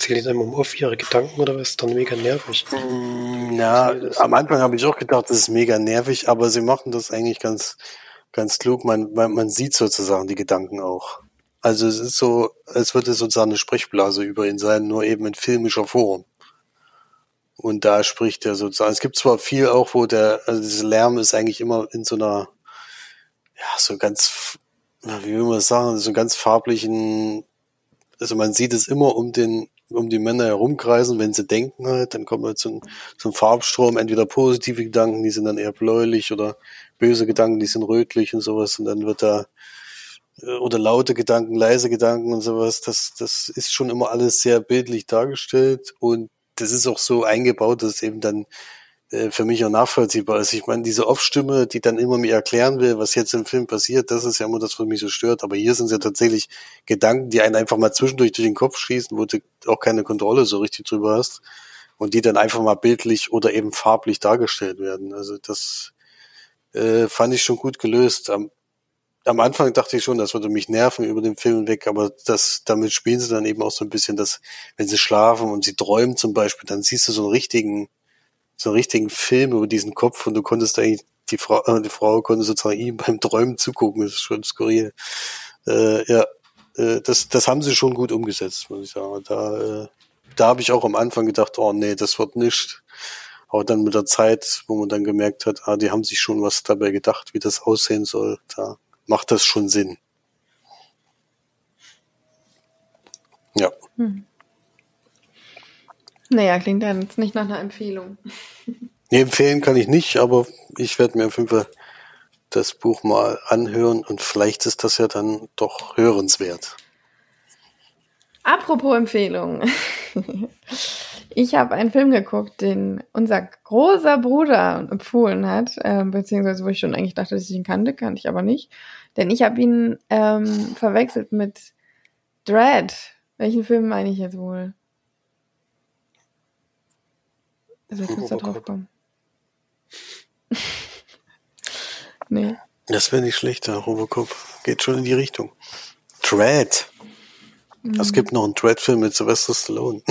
[0.08, 1.70] die dann um auf ihre Gedanken oder was?
[1.70, 2.66] Ist dann mega nervig.
[2.72, 6.92] Mm, ja, am Anfang habe ich auch gedacht, das ist mega nervig, aber sie machen
[6.92, 7.78] das eigentlich ganz,
[8.32, 8.84] ganz klug.
[8.84, 11.22] Man, man, man sieht sozusagen die Gedanken auch.
[11.62, 15.36] Also es ist so, als würde sozusagen eine Sprechblase über ihn sein, nur eben in
[15.36, 16.26] filmischer Form.
[17.58, 18.92] Und da spricht er sozusagen.
[18.92, 22.16] Es gibt zwar viel auch, wo der, also dieser Lärm ist eigentlich immer in so
[22.16, 22.50] einer,
[23.56, 24.58] ja, so ganz
[25.24, 27.44] wie will man das sagen, so ganz farblichen,
[28.20, 32.14] also man sieht es immer um den, um die Männer herumkreisen, wenn sie denken halt,
[32.14, 36.58] dann kommt ein, so ein Farbstrom, entweder positive Gedanken, die sind dann eher bläulich oder
[36.98, 39.46] böse Gedanken, die sind rötlich und sowas und dann wird da
[40.42, 44.60] äh, oder laute Gedanken, leise Gedanken und sowas, das, das ist schon immer alles sehr
[44.60, 48.46] bildlich dargestellt und das ist auch so eingebaut, dass eben dann
[49.10, 50.52] für mich auch nachvollziehbar ist.
[50.52, 54.12] Ich meine, diese Off-Stimme, die dann immer mir erklären will, was jetzt im Film passiert,
[54.12, 55.44] das ist ja immer das, was mich so stört.
[55.44, 56.50] Aber hier sind es ja tatsächlich
[56.86, 60.46] Gedanken, die einen einfach mal zwischendurch durch den Kopf schießen, wo du auch keine Kontrolle
[60.46, 61.42] so richtig drüber hast
[61.98, 65.14] und die dann einfach mal bildlich oder eben farblich dargestellt werden.
[65.14, 65.94] Also das
[66.74, 68.30] äh, fand ich schon gut gelöst.
[68.30, 68.52] Am,
[69.24, 72.64] am Anfang dachte ich schon, das würde mich nerven über den Film weg, aber das,
[72.66, 74.42] damit spielen sie dann eben auch so ein bisschen, dass,
[74.76, 77.90] wenn sie schlafen und sie träumen zum Beispiel, dann siehst du so einen richtigen
[78.58, 81.90] so einen richtigen Film über diesen Kopf und du konntest eigentlich, die Frau, äh, die
[81.90, 84.94] Frau konnte sozusagen ihm beim Träumen zugucken, das ist schon skurril.
[85.68, 86.26] Äh, ja,
[86.76, 89.24] äh, das, das haben sie schon gut umgesetzt, muss ich sagen.
[89.26, 89.88] Da, äh,
[90.36, 92.84] da habe ich auch am Anfang gedacht, oh nee, das wird nicht.
[93.50, 96.42] Aber dann mit der Zeit, wo man dann gemerkt hat, ah, die haben sich schon
[96.42, 99.98] was dabei gedacht, wie das aussehen soll, da macht das schon Sinn.
[103.96, 104.26] Hm.
[106.30, 108.18] Naja, klingt dann jetzt nicht nach einer Empfehlung.
[109.10, 110.46] Nee, empfehlen kann ich nicht, aber
[110.78, 111.66] ich werde mir auf jeden Fall
[112.50, 116.76] das Buch mal anhören und vielleicht ist das ja dann doch hörenswert.
[118.44, 119.64] Apropos Empfehlung.
[121.40, 126.80] Ich habe einen Film geguckt, den unser großer Bruder empfohlen hat, äh, beziehungsweise wo ich
[126.80, 128.72] schon eigentlich dachte, dass ich ihn kannte, kannte ich aber nicht.
[129.18, 131.74] Denn ich habe ihn ähm, verwechselt mit
[132.46, 132.92] Dread.
[133.38, 134.74] Welchen Film meine ich jetzt wohl?
[137.90, 138.88] Also ich muss da drauf kommen.
[142.30, 142.56] nee.
[142.88, 144.34] Das wäre nicht schlechter, Robocop.
[144.64, 145.52] Geht schon in die Richtung.
[146.22, 146.90] Dread.
[147.84, 148.00] Mhm.
[148.00, 150.02] Es gibt noch einen Dread-Film mit Sylvester Stallone.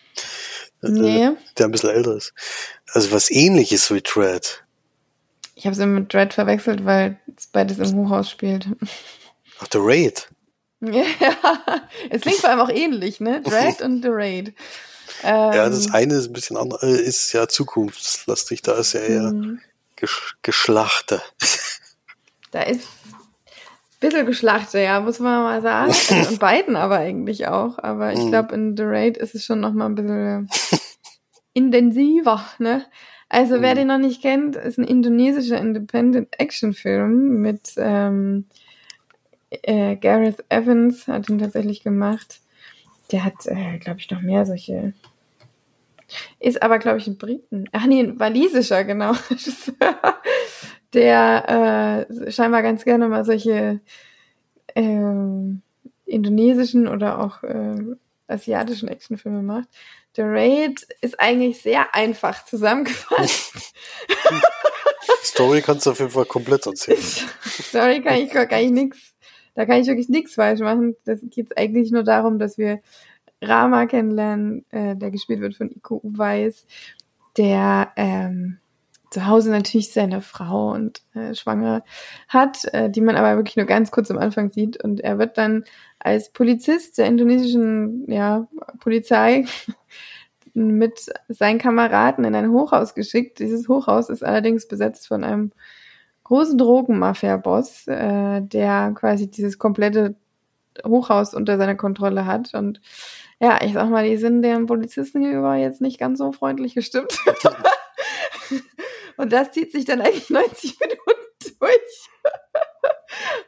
[0.82, 1.30] nee.
[1.58, 2.32] Der ein bisschen älter ist.
[2.92, 4.64] Also was ähnliches wie Dread.
[5.54, 8.66] Ich habe es mit Dread verwechselt, weil es beides im Hochhaus spielt.
[9.60, 10.28] Ach, The Raid.
[10.80, 11.06] Ja,
[12.10, 13.40] es klingt vor allem auch ähnlich, ne?
[13.40, 14.54] Dread und The Raid.
[15.22, 19.00] Ähm, ja, das eine ist ein bisschen anders, äh, ist ja zukunftslastig, da ist ja
[19.00, 19.60] eher mhm.
[19.96, 21.22] Gesch Geschlachte.
[22.50, 23.16] Da ist ein
[24.00, 25.92] bisschen Geschlachte, ja, muss man mal sagen.
[26.10, 27.78] Also in beiden aber eigentlich auch.
[27.78, 28.28] Aber ich mhm.
[28.28, 30.48] glaube, in The Raid ist es schon noch mal ein bisschen
[31.54, 32.84] intensiver, ne?
[33.28, 33.78] Also, wer mhm.
[33.78, 38.46] den noch nicht kennt, ist ein indonesischer Independent-Action-Film mit ähm,
[39.50, 42.40] äh, Gareth Evans, hat ihn tatsächlich gemacht.
[43.10, 44.94] Der hat, äh, glaube ich, noch mehr solche
[46.38, 47.64] ist aber, glaube ich, ein Briten.
[47.72, 49.14] Ach nee, ein walisischer, genau.
[50.92, 53.80] der äh, scheinbar ganz gerne mal solche
[54.74, 55.00] äh,
[56.06, 57.76] indonesischen oder auch äh,
[58.28, 59.68] asiatischen Actionfilme macht.
[60.16, 63.74] The Raid ist eigentlich sehr einfach zusammengefasst.
[65.24, 67.02] Story kannst du auf jeden Fall komplett erzählen.
[67.42, 69.13] Story kann ich gar nicht nix.
[69.54, 70.96] Da kann ich wirklich nichts falsch machen.
[71.04, 72.80] Das geht eigentlich nur darum, dass wir
[73.40, 76.66] Rama kennenlernen, äh, der gespielt wird von Iko Uweis,
[77.36, 78.58] der ähm,
[79.10, 81.84] zu Hause natürlich seine Frau und äh, schwanger
[82.28, 84.82] hat, äh, die man aber wirklich nur ganz kurz am Anfang sieht.
[84.82, 85.64] Und er wird dann
[86.00, 88.48] als Polizist der indonesischen ja,
[88.80, 89.44] Polizei
[90.54, 93.38] mit seinen Kameraden in ein Hochhaus geschickt.
[93.38, 95.52] Dieses Hochhaus ist allerdings besetzt von einem
[96.24, 100.16] großen Drogenmafia-Boss, äh, der quasi dieses komplette
[100.84, 102.54] Hochhaus unter seiner Kontrolle hat.
[102.54, 102.80] Und
[103.40, 107.18] ja, ich sag mal, die sind dem Polizisten gegenüber jetzt nicht ganz so freundlich gestimmt.
[109.16, 112.08] Und das zieht sich dann eigentlich 90 Minuten durch.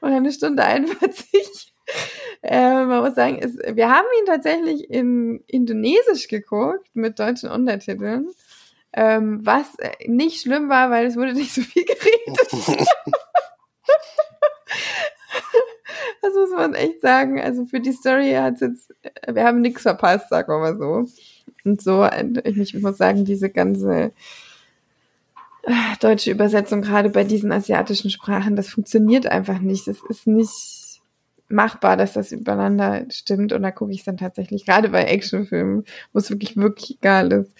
[0.01, 1.73] Und eine Stunde 41.
[2.43, 8.29] Äh, man muss sagen, es, wir haben ihn tatsächlich in Indonesisch geguckt mit deutschen Untertiteln.
[8.99, 9.67] Ähm, was
[10.07, 12.87] nicht schlimm war, weil es wurde nicht so viel geredet.
[16.23, 17.41] Das muss man echt sagen.
[17.41, 18.95] Also für die Story hat es jetzt,
[19.33, 21.07] wir haben nichts verpasst, sagen wir mal so.
[21.65, 22.09] Und so,
[22.45, 24.13] ich muss sagen, diese ganze
[25.63, 29.87] äh, deutsche Übersetzung, gerade bei diesen asiatischen Sprachen, das funktioniert einfach nicht.
[29.89, 31.01] Es ist nicht
[31.49, 33.53] machbar, dass das übereinander stimmt.
[33.53, 37.33] Und da gucke ich es dann tatsächlich, gerade bei Actionfilmen, wo es wirklich, wirklich egal
[37.33, 37.53] ist,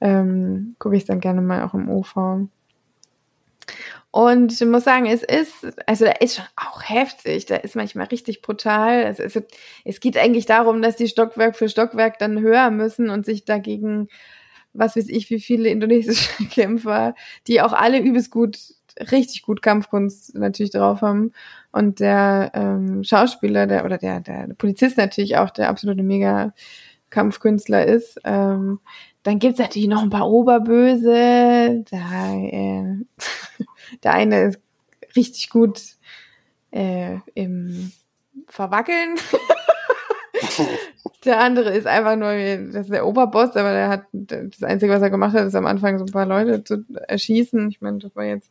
[0.00, 2.48] ähm, gucke ich es dann gerne mal auch im OV.
[4.10, 8.06] Und ich muss sagen, es ist, also da ist schon auch heftig, da ist manchmal
[8.06, 9.04] richtig brutal.
[9.04, 9.40] Also es,
[9.84, 14.08] es geht eigentlich darum, dass die Stockwerk für Stockwerk dann höher müssen und sich dagegen,
[14.72, 17.14] was weiß ich, wie viele indonesische Kämpfer,
[17.46, 18.58] die auch alle übelst gut,
[19.12, 21.32] richtig gut Kampfkunst natürlich drauf haben.
[21.70, 26.54] Und der ähm, Schauspieler, der oder der, der Polizist natürlich auch, der absolute mega
[27.10, 28.18] Kampfkünstler ist.
[28.24, 28.80] Ähm,
[29.28, 31.84] dann gibt's natürlich noch ein paar Oberböse.
[31.90, 32.96] Da, äh,
[34.02, 34.60] der eine ist
[35.16, 35.82] richtig gut
[36.70, 37.92] äh, im
[38.46, 39.16] Verwackeln.
[41.26, 42.32] der andere ist einfach nur,
[42.72, 45.66] das ist der Oberboss, aber der hat, das Einzige, was er gemacht hat, ist am
[45.66, 47.68] Anfang so ein paar Leute zu erschießen.
[47.68, 48.50] Ich meine, das war jetzt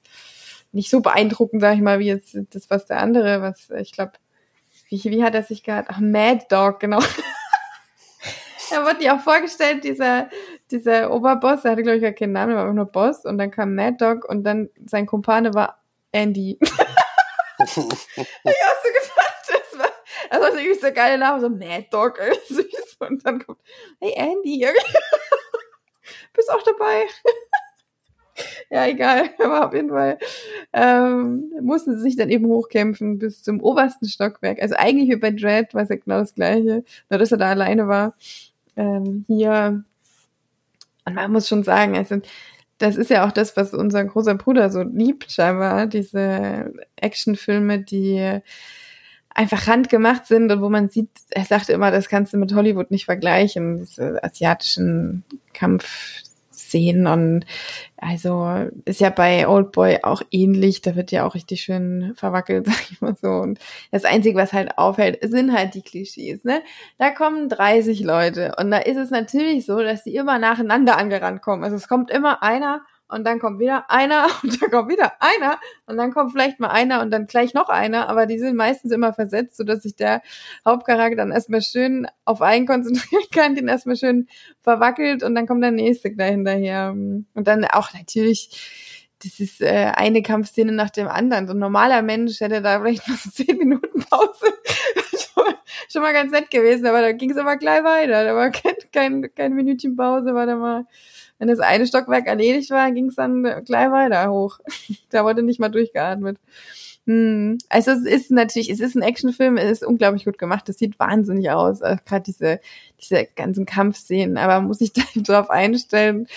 [0.73, 4.11] nicht so beeindruckend, sag ich mal, wie jetzt das, was der andere, was, ich glaube,
[4.89, 5.89] wie, wie hat er sich gehabt?
[5.91, 6.99] Ach, Mad Dog, genau.
[8.71, 10.29] er wurde ja auch vorgestellt, dieser,
[10.71, 13.25] dieser Oberboss, der hatte, glaube ich, gar keinen Namen, der war einfach nur Boss.
[13.25, 16.57] Und dann kam Mad Dog und dann sein Kumpane war Andy.
[16.61, 16.67] ich
[17.59, 18.03] hab so gedacht,
[19.47, 19.89] das war,
[20.29, 22.97] das war irgendwie so geile Name, so Mad Dog, süß.
[22.99, 23.59] Und dann kommt,
[23.99, 24.65] hey Andy,
[26.33, 27.05] bist auch dabei.
[28.69, 30.19] ja, egal, aber auf jeden Fall
[30.73, 34.61] ähm, mussten sie sich dann eben hochkämpfen bis zum obersten Stockwerk.
[34.61, 37.49] Also eigentlich wie bei Dread war es ja genau das gleiche, nur dass er da
[37.49, 38.15] alleine war
[38.77, 39.83] ähm, hier,
[41.07, 42.17] und man muss schon sagen, also
[42.77, 48.41] das ist ja auch das, was unser großer Bruder so liebt, scheinbar, diese Actionfilme, die
[49.29, 52.91] einfach handgemacht sind und wo man sieht, er sagte immer, das kannst du mit Hollywood
[52.91, 55.23] nicht vergleichen, diese asiatischen
[56.67, 57.45] Kampfszenen und
[57.97, 62.91] also ist ja bei Oldboy auch ähnlich, da wird ja auch richtig schön verwackelt, sag
[62.91, 63.29] ich mal so.
[63.29, 63.59] Und
[63.91, 66.61] das Einzige, was halt auffällt, sind halt die Klischees, ne?
[66.97, 71.41] Da kommen 30 Leute und da ist es natürlich so, dass die immer nacheinander angerannt
[71.41, 71.63] kommen.
[71.63, 75.59] Also es kommt immer einer und dann kommt wieder einer und dann kommt wieder einer
[75.85, 78.91] und dann kommt vielleicht mal einer und dann gleich noch einer, aber die sind meistens
[78.91, 80.21] immer versetzt, sodass sich der
[80.65, 84.27] Hauptcharakter dann erstmal schön auf einen konzentrieren kann, den erstmal schön
[84.61, 86.91] verwackelt und dann kommt der nächste gleich hinterher.
[86.91, 91.47] Und dann auch natürlich, das ist äh, eine Kampfszene nach dem anderen.
[91.47, 94.53] So ein normaler Mensch hätte da vielleicht noch so zehn Minuten Pause.
[95.91, 98.23] schon mal ganz nett gewesen, aber da ging es aber gleich weiter.
[98.23, 100.85] Da war kein, kein, kein Minütchen Pause, war da mal
[101.39, 104.59] wenn das eine Stockwerk erledigt war, ging es dann gleich weiter hoch.
[105.09, 106.37] da wurde nicht mal durchgeatmet.
[107.05, 107.57] Hm.
[107.69, 110.99] Also es ist natürlich, es ist ein Actionfilm, es ist unglaublich gut gemacht, es sieht
[110.99, 112.59] wahnsinnig aus, gerade diese,
[112.99, 116.27] diese ganzen Kampfszenen, aber muss ich da drauf einstellen,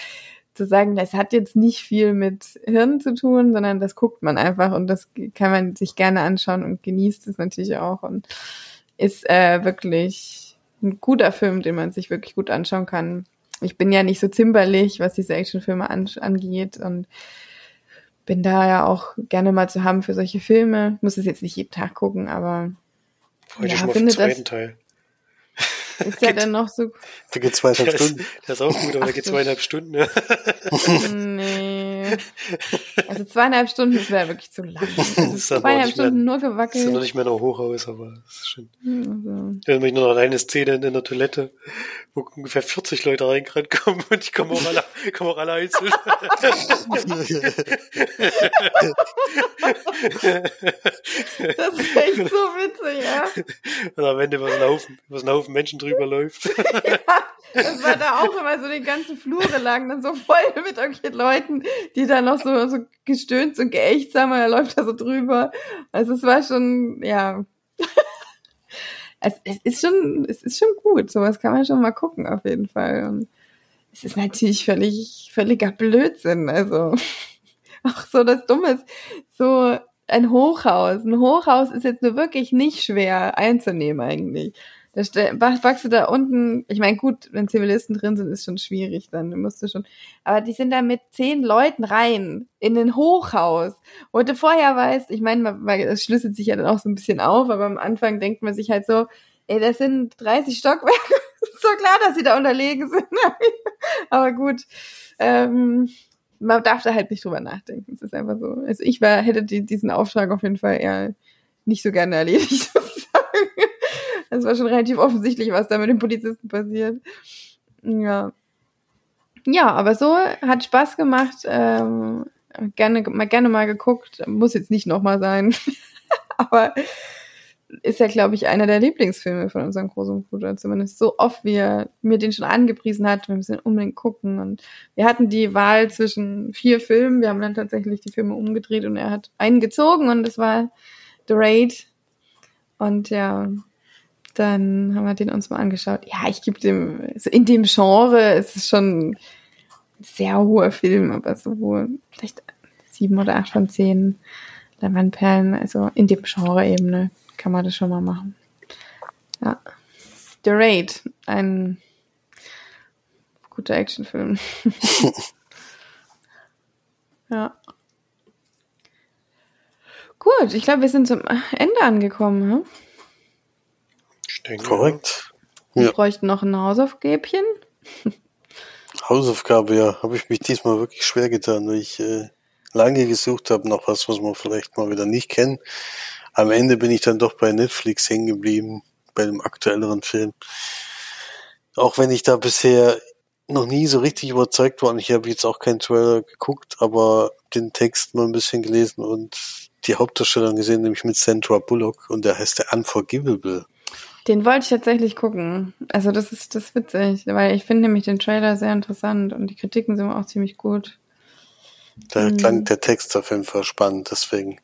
[0.54, 4.38] zu sagen, das hat jetzt nicht viel mit Hirn zu tun, sondern das guckt man
[4.38, 8.28] einfach und das kann man sich gerne anschauen und genießt es natürlich auch und
[8.96, 13.24] ist äh, wirklich ein guter Film, den man sich wirklich gut anschauen kann
[13.60, 17.06] ich bin ja nicht so zimperlich, was diese Actionfilme an, angeht und
[18.26, 20.98] bin da ja auch gerne mal zu haben für solche Filme.
[21.00, 22.72] Muss es jetzt nicht jeden Tag gucken, aber
[23.58, 24.76] Heute ja, schon mal finde das, Teil.
[25.98, 26.92] Ist ja dann noch so.
[27.32, 28.26] Da geht zweieinhalb Stunden.
[28.46, 29.94] Das ist auch gut, aber Ach, da geht zweieinhalb Stunden.
[29.94, 30.08] Ja.
[31.12, 31.69] nee.
[33.08, 34.86] Also zweieinhalb Stunden ist wäre wirklich zu lang.
[35.16, 36.74] Also zweieinhalb Stunden mehr, nur gewackelt.
[36.74, 38.68] Das ist ja noch nicht mehr noch Hochhaus, aber das ist schon.
[38.84, 39.58] Also.
[39.60, 41.52] Ich erinnere mich nur noch an eine Szene in der Toilette,
[42.14, 45.92] wo ungefähr 40 Leute reingerannt kommen und die kommen auch alle, kommen auch alle einzeln.
[46.40, 46.58] das
[51.78, 53.24] ist echt so witzig, ja.
[53.96, 56.44] Und am Ende was ein Haufen, was ein Haufen Menschen drüber läuft.
[56.84, 56.98] ja,
[57.54, 61.18] das war da auch immer so, die ganzen Flure lagen dann so voll mit irgendwelchen
[61.18, 61.62] Leuten,
[61.96, 65.50] die da noch so, so gestöhnt und geächt haben, und er läuft da so drüber.
[65.92, 67.44] Also es war schon, ja.
[69.20, 71.10] es, es ist schon, es ist schon gut.
[71.10, 73.08] Sowas kann man schon mal gucken, auf jeden Fall.
[73.08, 73.28] Und
[73.92, 76.48] es ist natürlich völlig, völliger Blödsinn.
[76.48, 76.94] Also
[77.82, 78.84] auch so das Dumme ist,
[79.36, 81.04] so ein Hochhaus.
[81.04, 84.54] Ein Hochhaus ist jetzt nur wirklich nicht schwer einzunehmen eigentlich.
[84.92, 85.02] Da
[85.62, 89.30] wachst du da unten, ich meine, gut, wenn Zivilisten drin sind, ist schon schwierig, dann
[89.40, 89.86] musst du schon.
[90.24, 93.74] Aber die sind da mit zehn Leuten rein in ein Hochhaus.
[94.10, 97.20] Und du vorher weißt, ich meine, es schlüsselt sich ja dann auch so ein bisschen
[97.20, 99.06] auf, aber am Anfang denkt man sich halt so,
[99.46, 101.14] ey, das sind 30 Stockwerke.
[101.60, 103.06] so klar, dass sie da unterlegen sind.
[104.10, 104.62] aber gut.
[105.20, 105.88] Ähm,
[106.40, 107.92] man darf da halt nicht drüber nachdenken.
[107.92, 108.62] Es ist einfach so.
[108.66, 111.14] Also ich war, hätte die, diesen Auftrag auf jeden Fall eher
[111.64, 112.72] nicht so gerne erledigt.
[114.30, 117.00] Es war schon relativ offensichtlich, was da mit den Polizisten passiert.
[117.82, 118.32] Ja.
[119.46, 121.38] Ja, aber so hat Spaß gemacht.
[121.44, 122.26] Ähm,
[122.76, 124.22] gerne, mal, gerne mal geguckt.
[124.26, 125.54] Muss jetzt nicht nochmal sein.
[126.36, 126.74] aber
[127.82, 130.56] ist ja, glaube ich, einer der Lieblingsfilme von unserem großen Bruder.
[130.56, 133.28] Zumindest so oft, wie er mir den schon angepriesen hat.
[133.28, 134.38] Wir müssen unbedingt gucken.
[134.38, 134.62] Und
[134.94, 137.20] wir hatten die Wahl zwischen vier Filmen.
[137.20, 140.70] Wir haben dann tatsächlich die Filme umgedreht und er hat einen gezogen und das war
[141.28, 141.86] The Raid.
[142.78, 143.48] Und ja,
[144.40, 146.06] dann haben wir den uns mal angeschaut.
[146.06, 149.18] Ja, ich gebe dem, also in dem Genre ist es schon ein
[150.00, 152.42] sehr hoher Film, aber so vielleicht
[152.90, 154.18] sieben oder acht von zehn
[154.80, 158.34] Leinwandperlen, also in dem Genre-Ebene kann man das schon mal machen.
[159.44, 159.60] Ja.
[160.44, 161.76] The Raid, ein
[163.50, 164.38] guter Actionfilm.
[167.28, 167.54] ja.
[170.18, 171.20] Gut, ich glaube, wir sind zum
[171.52, 172.52] Ende angekommen.
[172.52, 172.64] Hm?
[174.40, 174.64] Ich denke.
[174.64, 175.34] Korrekt.
[175.74, 175.92] Wir ja.
[175.92, 177.44] bräuchten noch ein Hausaufgäbchen.
[179.08, 182.30] Hausaufgabe, ja, habe ich mich diesmal wirklich schwer getan, weil ich äh,
[182.72, 185.60] lange gesucht habe nach was, was man vielleicht mal wieder nicht kennt.
[186.32, 188.82] Am Ende bin ich dann doch bei Netflix hängen geblieben,
[189.14, 190.32] bei dem aktuelleren Film.
[191.76, 192.98] Auch wenn ich da bisher
[193.46, 197.32] noch nie so richtig überzeugt war und ich habe jetzt auch keinen Trailer geguckt, aber
[197.54, 199.36] den Text mal ein bisschen gelesen und
[199.84, 203.66] die Hauptdarstellerin gesehen, nämlich mit Sandra Bullock und der heißt der Unforgivable.
[204.30, 205.74] Den wollte ich tatsächlich gucken.
[205.88, 209.48] Also das ist das ist witzig, weil ich finde nämlich den Trailer sehr interessant und
[209.48, 211.00] die Kritiken sind auch ziemlich gut.
[212.12, 212.36] Da hm.
[212.36, 214.60] klang der Text auf jeden Fall spannend, deswegen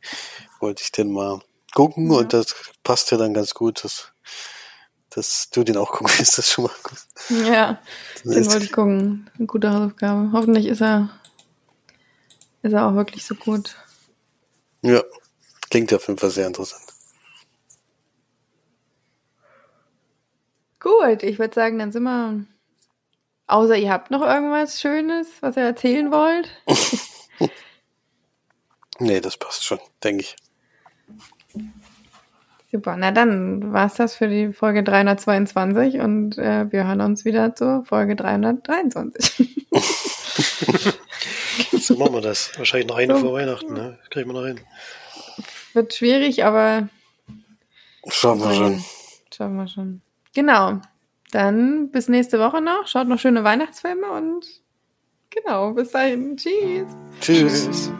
[0.61, 1.41] wollte ich den mal
[1.75, 2.19] gucken ja.
[2.19, 2.55] und das
[2.85, 4.13] passt ja dann ganz gut, dass,
[5.11, 7.45] dass du den auch gucken willst, das schon mal gut.
[7.49, 7.81] Ja,
[8.25, 9.29] den wollte ich gucken.
[9.37, 10.31] Eine gute Hausaufgabe.
[10.31, 11.11] Hoffentlich ist er,
[12.63, 13.75] ist er auch wirklich so gut.
[14.83, 15.03] Ja,
[15.71, 16.86] klingt auf jeden Fall sehr interessant.
[20.87, 22.45] Gut, ich würde sagen, dann sind wir.
[23.49, 26.49] Außer ihr habt noch irgendwas Schönes, was ihr erzählen wollt.
[29.01, 30.37] nee, das passt schon, denke ich.
[32.71, 37.25] Super, na dann war es das für die Folge 322 und äh, wir hören uns
[37.25, 39.67] wieder zur Folge 323.
[41.81, 42.57] so machen wir das.
[42.59, 43.23] Wahrscheinlich noch eine so.
[43.23, 43.99] vor Weihnachten, ne?
[44.03, 44.61] Das kriegen wir noch hin.
[45.73, 46.89] Wird schwierig, aber.
[48.09, 48.85] Schaffen wir schon.
[49.33, 50.03] Schaffen wir schon.
[50.37, 50.83] Genau.
[51.33, 52.87] Dann bis nächste Woche noch.
[52.87, 54.45] Schaut noch schöne Weihnachtsfilme und
[55.31, 56.37] genau, bis dahin.
[56.37, 56.89] Tschüss.
[57.21, 57.65] Tschüss.
[57.65, 57.93] Tschüss.